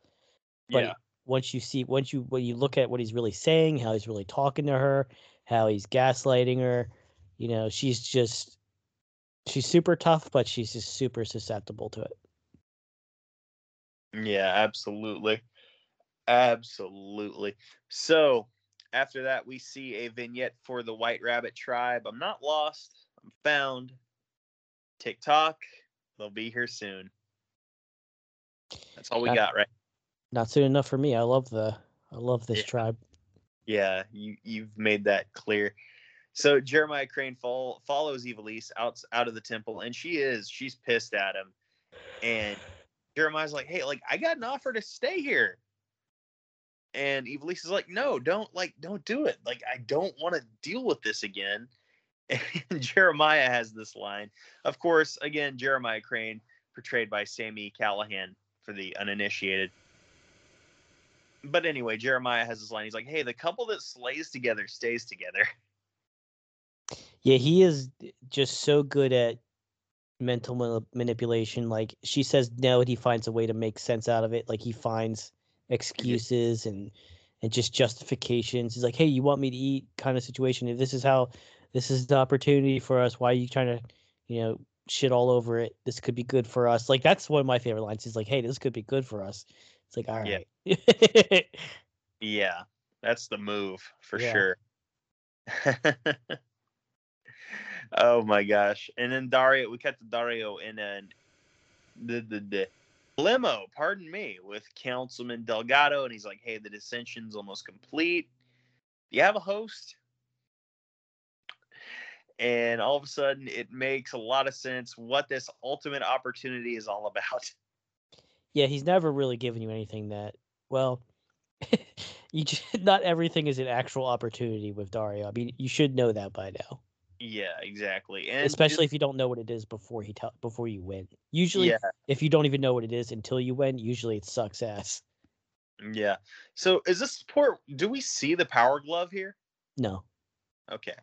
but 0.72 0.86
Yeah. 0.86 0.94
once 1.26 1.54
you 1.54 1.60
see 1.60 1.84
once 1.86 2.14
you 2.14 2.24
when 2.24 2.44
you 2.44 2.56
look 2.56 2.78
at 2.78 2.90
what 2.90 3.00
he's 3.00 3.14
really 3.14 3.32
saying, 3.32 3.80
how 3.80 3.94
he's 3.94 4.08
really 4.08 4.26
talking 4.26 4.66
to 4.68 4.74
her, 4.74 5.08
how 5.46 5.68
he's 5.68 5.86
gaslighting 5.88 6.60
her, 6.60 6.90
you 7.38 7.48
know, 7.48 7.70
she's 7.70 8.02
just 8.02 8.60
she's 9.48 9.66
super 9.68 9.96
tough, 9.96 10.32
but 10.32 10.48
she's 10.48 10.74
just 10.74 10.96
super 10.96 11.26
susceptible 11.26 11.90
to 11.92 12.02
it. 12.04 12.18
Yeah, 14.14 14.52
absolutely. 14.56 15.42
Absolutely. 16.28 17.58
So 17.90 18.50
after 18.94 19.24
that, 19.24 19.46
we 19.46 19.58
see 19.60 19.96
a 19.96 20.08
vignette 20.10 20.56
for 20.64 20.84
the 20.84 20.94
White 20.94 21.22
Rabbit 21.22 21.56
tribe. 21.56 22.04
I'm 22.06 22.20
not 22.20 22.44
lost. 22.44 23.06
I'm 23.24 23.32
found. 23.44 23.94
TikTok. 25.00 25.58
They'll 26.18 26.30
be 26.30 26.52
here 26.52 26.68
soon. 26.68 27.10
That's 28.96 29.10
all 29.12 29.22
we 29.22 29.30
Got- 29.30 29.36
got, 29.36 29.56
right? 29.56 29.68
Not 30.32 30.50
soon 30.50 30.64
enough 30.64 30.88
for 30.88 30.98
me. 30.98 31.16
I 31.16 31.22
love 31.22 31.50
the 31.50 31.76
I 32.12 32.18
love 32.18 32.46
this 32.46 32.60
Yeah. 32.60 32.66
tribe. 32.66 32.98
Yeah, 33.66 34.04
you 34.12 34.38
you've 34.44 34.78
made 34.78 35.04
that 35.06 35.32
clear. 35.34 35.76
So 36.34 36.60
Jeremiah 36.60 37.08
Crane 37.08 37.36
fall, 37.36 37.82
follows 37.86 38.26
Ivelisse 38.26 38.72
out 38.78 39.02
out 39.12 39.28
of 39.28 39.34
the 39.34 39.42
temple, 39.42 39.82
and 39.82 39.96
she 39.96 40.18
is 40.18 40.50
she's 40.50 40.76
pissed 40.76 41.14
at 41.14 41.36
him. 41.36 41.54
And 42.22 42.58
Jeremiah's 43.16 43.54
like, 43.54 43.66
"Hey, 43.68 43.84
like 43.84 44.02
I 44.10 44.18
got 44.18 44.38
an 44.38 44.44
offer 44.44 44.72
to 44.72 44.82
stay 44.82 45.22
here." 45.22 45.58
And 46.94 47.26
Ivelisse 47.26 47.64
is 47.64 47.70
like, 47.70 47.90
"No, 47.90 48.20
don't 48.20 48.54
like 48.54 48.74
don't 48.80 49.04
do 49.06 49.26
it. 49.26 49.38
Like 49.46 49.62
I 49.72 49.78
don't 49.78 50.14
want 50.22 50.36
to 50.36 50.44
deal 50.62 50.84
with 50.84 51.02
this 51.02 51.24
again." 51.24 51.68
And 52.70 52.82
Jeremiah 52.82 53.50
has 53.50 53.74
this 53.74 53.94
line. 53.94 54.32
Of 54.64 54.80
course, 54.80 55.18
again, 55.22 55.58
Jeremiah 55.58 56.00
Crane, 56.00 56.40
portrayed 56.74 57.10
by 57.10 57.26
Sami 57.26 57.74
Callihan 57.78 58.36
for 58.62 58.72
the 58.72 58.96
uninitiated. 58.96 59.70
But 61.44 61.66
anyway, 61.66 61.98
Jeremiah 61.98 62.46
has 62.46 62.62
this 62.62 62.72
line. 62.72 62.86
He's 62.86 62.94
like, 62.94 63.08
"Hey, 63.08 63.24
the 63.24 63.34
couple 63.34 63.66
that 63.68 63.82
slays 63.82 64.30
together 64.30 64.68
stays 64.68 65.06
together." 65.06 65.44
Yeah, 67.24 67.38
he 67.38 67.62
is 67.62 67.90
just 68.30 68.62
so 68.62 68.82
good 68.82 69.14
at 69.14 69.38
mental 70.20 70.86
manipulation. 70.94 71.70
Like 71.70 71.96
she 72.04 72.24
says 72.24 72.52
no, 72.58 72.80
and 72.80 72.88
he 72.88 72.96
finds 72.96 73.28
a 73.28 73.32
way 73.32 73.48
to 73.48 73.54
make 73.54 73.80
sense 73.80 74.08
out 74.08 74.24
of 74.24 74.34
it. 74.34 74.48
Like 74.48 74.62
he 74.62 74.72
finds 74.72 75.32
Mm-hmm. 75.72 75.76
excuses 75.76 76.66
and 76.66 76.92
and 77.44 77.52
just 77.52 77.74
justifications. 77.74 78.74
He's 78.74 78.84
like, 78.84 78.96
"Hey, 78.96 79.06
you 79.06 79.24
want 79.24 79.42
me 79.42 79.50
to 79.50 79.58
eat?" 79.58 79.86
Kind 79.98 80.18
of 80.18 80.24
situation. 80.24 80.68
If 80.68 80.78
this 80.78 80.94
is 80.94 81.04
how, 81.04 81.30
this 81.74 81.90
is 81.92 82.08
the 82.08 82.16
opportunity 82.16 82.80
for 82.80 83.00
us. 83.00 83.20
Why 83.20 83.32
are 83.32 83.34
you 83.34 83.48
trying 83.48 83.78
to, 83.78 83.82
you 84.28 84.42
know, 84.42 84.62
shit 84.88 85.12
all 85.12 85.30
over 85.30 85.60
it? 85.60 85.76
This 85.86 86.00
could 86.00 86.16
be 86.16 86.24
good 86.24 86.48
for 86.48 86.68
us. 86.68 86.90
Like 86.90 87.02
that's 87.02 87.30
one 87.30 87.40
of 87.42 87.46
my 87.48 87.60
favorite 87.60 87.84
lines. 87.84 88.04
He's 88.04 88.16
like, 88.16 88.28
"Hey, 88.28 88.42
this 88.42 88.60
could 88.60 88.74
be 88.74 88.84
good 88.84 89.06
for 89.06 89.24
us." 89.24 89.46
It's 89.88 89.98
like, 89.98 90.08
all 90.10 90.20
right. 90.20 90.48
Yeah. 90.66 91.42
Yeah, 92.22 92.62
that's 93.02 93.28
the 93.28 93.38
move 93.38 93.82
for 94.00 94.20
Yeah. 94.20 94.32
sure. 94.32 94.58
oh 97.98 98.22
my 98.22 98.44
gosh. 98.44 98.92
And 98.98 99.12
then 99.12 99.30
Dario, 99.30 99.70
we 99.70 99.80
cut 99.80 99.98
to 99.98 100.06
Dario 100.06 100.58
in 100.58 100.78
a 100.78 101.02
the, 102.06 102.22
the, 102.22 102.40
the 102.40 102.68
limo, 103.22 103.66
pardon 103.76 104.10
me, 104.10 104.40
with 104.44 104.64
Councilman 104.76 105.44
Delgado. 105.44 106.04
And 106.04 106.12
he's 106.12 106.26
like, 106.26 106.40
hey, 106.44 106.58
the 106.58 106.70
dissension's 106.70 107.36
almost 107.36 107.66
complete. 107.66 108.30
Do 109.12 109.18
you 109.18 109.24
have 109.24 109.36
a 109.36 109.40
host? 109.40 109.96
And 112.40 112.82
all 112.82 112.98
of 112.98 113.04
a 113.04 113.08
sudden, 113.08 113.48
it 113.48 113.72
makes 113.72 114.14
a 114.14 114.18
lot 114.18 114.48
of 114.48 114.56
sense 114.56 114.98
what 114.98 115.30
this 115.30 115.50
ultimate 115.64 116.02
opportunity 116.02 116.76
is 116.76 116.88
all 116.88 117.08
about. 117.08 117.52
Yeah, 118.54 118.66
he's 118.66 118.84
never 118.84 119.10
really 119.10 119.38
given 119.38 119.62
you 119.62 119.70
anything 119.70 120.10
that 120.10 120.36
well. 120.70 121.02
you 122.34 122.44
just, 122.44 122.64
not 122.82 123.02
everything 123.04 123.48
is 123.48 123.60
an 123.60 123.68
actual 123.68 124.06
opportunity 124.06 124.74
with 124.74 124.92
Dario. 124.92 125.28
I 125.28 125.32
mean, 125.34 125.54
you 125.58 125.70
should 125.70 125.96
know 125.96 126.12
that 126.12 126.34
by 126.34 126.52
now, 126.52 126.82
Yeah, 127.24 127.52
exactly. 127.62 128.32
And 128.32 128.48
especially 128.48 128.84
if 128.84 128.92
you 128.92 128.98
don't 128.98 129.16
know 129.16 129.28
what 129.28 129.38
it 129.38 129.52
is 129.52 129.64
before 129.64 130.02
he 130.02 130.12
tell 130.12 130.34
before 130.42 130.68
you 130.68 130.82
win. 130.82 131.08
Usually, 131.32 131.68
yeah, 131.68 131.78
if 132.08 132.24
you 132.24 132.30
don't 132.30 132.48
even 132.48 132.62
know 132.62 132.74
what 132.74 132.84
it 132.84 132.92
is 132.92 133.12
until 133.12 133.40
you 133.40 133.54
win, 133.54 133.78
usually 133.78 134.18
it 134.18 134.26
sucks 134.26 134.64
ass. 134.64 135.04
Mm, 135.84 135.96
yeah. 135.96 136.16
So 136.56 136.82
is 136.88 136.98
this 137.00 137.12
support? 137.20 137.60
Do 137.76 137.88
we 137.88 138.02
see 138.02 138.34
the 138.34 138.46
power 138.46 138.80
glove 138.80 139.12
here? 139.12 139.36
No, 139.78 140.04
Okay. 140.72 140.96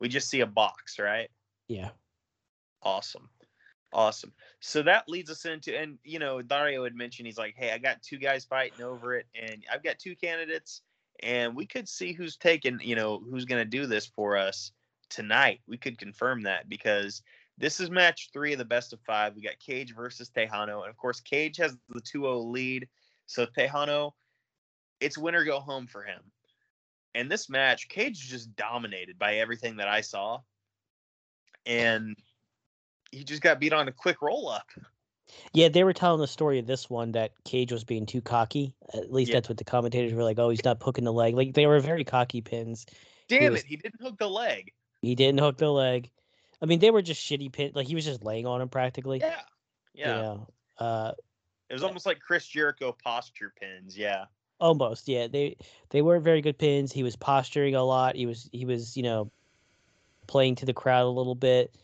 We 0.00 0.08
just 0.08 0.30
see 0.30 0.40
a 0.40 0.46
box, 0.46 0.98
right? 0.98 1.28
yeah, 1.68 1.90
Awesome. 2.82 3.28
Awesome. 3.92 4.32
So 4.60 4.82
that 4.82 5.08
leads 5.08 5.30
us 5.30 5.44
into, 5.44 5.76
and 5.76 5.98
you 6.02 6.18
know, 6.18 6.40
Dario 6.40 6.84
had 6.84 6.94
mentioned 6.94 7.26
he's 7.26 7.36
like, 7.36 7.54
hey, 7.58 7.72
I 7.72 7.78
got 7.78 8.02
two 8.02 8.16
guys 8.16 8.46
fighting 8.46 8.82
over 8.82 9.14
it, 9.16 9.26
and 9.34 9.62
I've 9.70 9.82
got 9.82 9.98
two 9.98 10.16
candidates, 10.16 10.80
and 11.22 11.54
we 11.54 11.66
could 11.66 11.88
see 11.88 12.12
who's 12.12 12.36
taking, 12.36 12.78
you 12.82 12.96
know, 12.96 13.22
who's 13.30 13.44
going 13.44 13.60
to 13.60 13.68
do 13.68 13.86
this 13.86 14.06
for 14.06 14.36
us 14.38 14.72
tonight. 15.10 15.60
We 15.66 15.76
could 15.76 15.98
confirm 15.98 16.42
that 16.42 16.68
because 16.68 17.22
this 17.56 17.80
is 17.80 17.90
match 17.90 18.30
three 18.32 18.52
of 18.52 18.58
the 18.58 18.64
best 18.64 18.92
of 18.92 19.00
five. 19.00 19.34
We 19.34 19.42
got 19.42 19.58
Cage 19.58 19.94
versus 19.94 20.30
Tejano, 20.30 20.80
and 20.82 20.90
of 20.90 20.96
course, 20.96 21.20
Cage 21.20 21.56
has 21.56 21.76
the 21.88 22.00
2 22.00 22.20
0 22.22 22.38
lead. 22.40 22.88
So 23.26 23.46
Tejano, 23.46 24.12
it's 25.00 25.18
win 25.18 25.34
or 25.34 25.44
go 25.44 25.60
home 25.60 25.86
for 25.86 26.02
him. 26.02 26.20
And 27.14 27.30
this 27.30 27.48
match, 27.48 27.88
Cage 27.88 28.18
just 28.28 28.54
dominated 28.54 29.18
by 29.18 29.36
everything 29.36 29.76
that 29.78 29.88
I 29.88 30.02
saw. 30.02 30.40
And 31.66 32.16
he 33.10 33.24
just 33.24 33.42
got 33.42 33.60
beat 33.60 33.72
on 33.72 33.88
a 33.88 33.92
quick 33.92 34.22
roll 34.22 34.48
up. 34.48 34.66
yeah. 35.52 35.68
They 35.68 35.84
were 35.84 35.92
telling 35.92 36.20
the 36.20 36.26
story 36.26 36.58
of 36.58 36.66
this 36.66 36.88
one 36.88 37.12
that 37.12 37.32
Cage 37.44 37.72
was 37.72 37.84
being 37.84 38.06
too 38.06 38.20
cocky. 38.20 38.74
At 38.94 39.12
least 39.12 39.30
Yeah. 39.30 39.36
that's 39.36 39.48
what 39.48 39.58
the 39.58 39.64
commentators 39.64 40.12
were 40.14 40.22
like. 40.24 40.38
Oh, 40.38 40.50
he's 40.50 40.64
not 40.64 40.82
hooking 40.82 41.04
the 41.04 41.12
leg. 41.12 41.34
Like 41.34 41.54
they 41.54 41.66
were 41.66 41.80
very 41.80 42.04
cocky 42.04 42.40
pins. 42.40 42.86
Damn 43.28 43.52
was- 43.52 43.62
it, 43.62 43.66
he 43.66 43.76
didn't 43.76 44.00
hook 44.00 44.16
the 44.18 44.28
leg. 44.28 44.72
He 45.02 45.14
didn't 45.14 45.40
hook 45.40 45.58
the 45.58 45.70
leg. 45.70 46.10
I 46.60 46.66
mean, 46.66 46.80
they 46.80 46.90
were 46.90 47.02
just 47.02 47.24
shitty 47.24 47.52
pin. 47.52 47.72
Like 47.74 47.86
he 47.86 47.94
was 47.94 48.04
just 48.04 48.24
laying 48.24 48.46
on 48.46 48.60
him 48.60 48.68
practically. 48.68 49.18
Yeah. 49.18 49.40
Yeah. 49.94 50.16
You 50.16 50.22
know, 50.22 50.48
uh, 50.78 51.12
It 51.70 51.74
was 51.74 51.82
almost 51.84 52.06
like 52.06 52.20
Chris 52.20 52.46
Jericho 52.46 52.96
posture 53.04 53.52
pins. 53.60 53.96
Yeah. 53.96 54.24
almost. 54.60 55.08
Yeah, 55.08 55.28
they 55.28 55.56
they 55.90 56.02
weren't 56.02 56.24
very 56.24 56.40
good 56.40 56.58
pins. 56.58 56.92
He 56.92 57.02
was 57.02 57.16
posturing 57.16 57.74
a 57.74 57.84
lot. 57.84 58.16
He 58.16 58.26
was 58.26 58.48
he 58.52 58.64
was 58.64 58.96
you 58.96 59.02
know 59.02 59.30
playing 60.26 60.56
to 60.56 60.66
the 60.66 60.74
crowd 60.74 61.04
a 61.04 61.08
little 61.08 61.34
bit, 61.34 61.74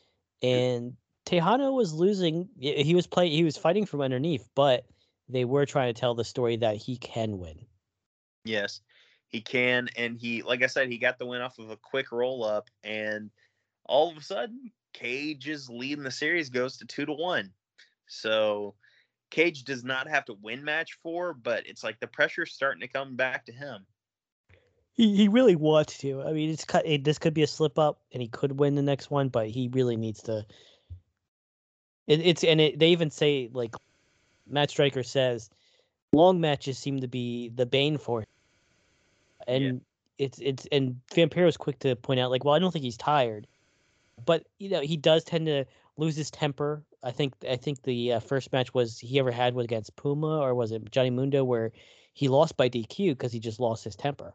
and 0.43 0.97
Tejano 1.27 1.73
was 1.73 1.93
losing. 1.93 2.49
He 2.59 2.95
was 2.95 3.07
playing. 3.07 3.33
He 3.33 3.45
was 3.45 3.57
fighting 3.57 3.87
from 3.87 4.01
underneath, 4.01 4.49
but 4.55 4.85
they 5.29 5.45
were 5.45 5.67
trying 5.67 5.95
to 5.95 5.99
tell 5.99 6.15
the 6.15 6.25
story 6.25 6.57
that 6.57 6.77
he 6.77 6.97
can 6.97 7.39
win. 7.39 7.65
Yes. 8.45 8.81
He 9.35 9.41
can, 9.41 9.89
and 9.97 10.17
he, 10.17 10.43
like 10.43 10.63
I 10.63 10.69
said, 10.69 10.89
he 10.89 10.97
got 10.97 11.19
the 11.19 11.27
win 11.27 11.41
off 11.41 11.59
of 11.59 11.69
a 11.69 11.77
quick 11.77 12.13
roll 12.13 12.45
up, 12.45 12.71
and 12.85 13.33
all 13.85 14.09
of 14.09 14.17
a 14.17 14.21
sudden, 14.21 14.71
Cage 14.93 15.49
is 15.49 15.69
leading 15.69 16.05
the 16.05 16.13
series, 16.13 16.51
goes 16.51 16.77
to 16.77 16.85
two 16.85 17.05
to 17.05 17.13
one. 17.13 17.51
So 18.07 18.77
Cage 19.31 19.65
does 19.65 19.83
not 19.83 20.07
have 20.07 20.25
to 20.27 20.35
win 20.35 20.63
match 20.63 20.99
four, 21.03 21.35
but 21.35 21.67
it's 21.67 21.83
like 21.83 21.99
the 21.99 22.07
pressure's 22.07 22.53
starting 22.53 22.81
to 22.83 22.87
come 22.87 23.17
back 23.17 23.45
to 23.47 23.53
him. 23.53 23.85
He 24.93 25.17
he 25.17 25.27
really 25.27 25.57
wants 25.57 25.99
to. 25.99 26.23
I 26.23 26.33
mean, 26.33 26.51
it's. 26.51 26.65
It, 26.85 27.03
this 27.03 27.19
could 27.19 27.35
be 27.35 27.43
a 27.43 27.49
slip 27.49 27.77
up, 27.77 28.03
and 28.13 28.23
he 28.23 28.29
could 28.29 28.61
win 28.61 28.77
the 28.77 28.83
next 28.83 29.11
one, 29.11 29.31
but 29.31 29.49
he 29.49 29.69
really 29.73 29.97
needs 29.97 30.23
to. 30.23 30.47
It, 32.07 32.21
it's 32.21 32.45
and 32.45 32.61
it, 32.61 32.79
they 32.79 32.91
even 32.91 33.11
say 33.11 33.51
like, 33.53 33.75
Matt 34.49 34.71
Striker 34.71 35.03
says, 35.03 35.51
long 36.13 36.41
matches 36.41 36.79
seem 36.79 37.01
to 37.01 37.09
be 37.09 37.49
the 37.49 37.67
bane 37.67 37.99
for 37.99 38.21
him. 38.21 38.27
And 39.47 39.65
yeah. 39.65 40.27
it's 40.27 40.39
it's 40.41 40.67
and 40.73 41.01
Vampiro's 41.15 41.57
quick 41.57 41.79
to 41.81 41.97
point 41.97 42.21
out 42.21 42.31
like, 42.31 42.45
well, 42.45 42.55
I 42.55 42.59
don't 42.59 42.73
think 42.73 42.85
he's 42.85 42.97
tired, 42.97 43.47
but 44.25 44.47
you 44.59 44.69
know 44.69 44.81
he 44.81 44.97
does 44.97 45.25
tend 45.25 45.47
to 45.47 45.65
lose 45.97 46.17
his 46.17 46.31
temper. 46.31 46.83
I 47.03 47.11
think 47.11 47.35
I 47.49 47.57
think 47.57 47.83
the 47.83 48.15
uh, 48.15 48.21
first 48.21 48.53
match 48.53 48.73
was 48.75 48.99
he 48.99 49.19
ever 49.19 49.31
had 49.31 49.55
was 49.55 49.65
against 49.65 49.97
Puma 49.97 50.39
or 50.39 50.55
was 50.55 50.73
it 50.73 50.91
Johnny 50.91 51.11
Mundo 51.11 51.45
where 51.45 51.73
he 52.13 52.29
lost 52.29 52.57
by 52.57 52.69
DQ 52.69 53.11
because 53.11 53.33
he 53.33 53.41
just 53.41 53.61
lost 53.61 53.85
his 53.85 53.97
temper. 53.97 54.35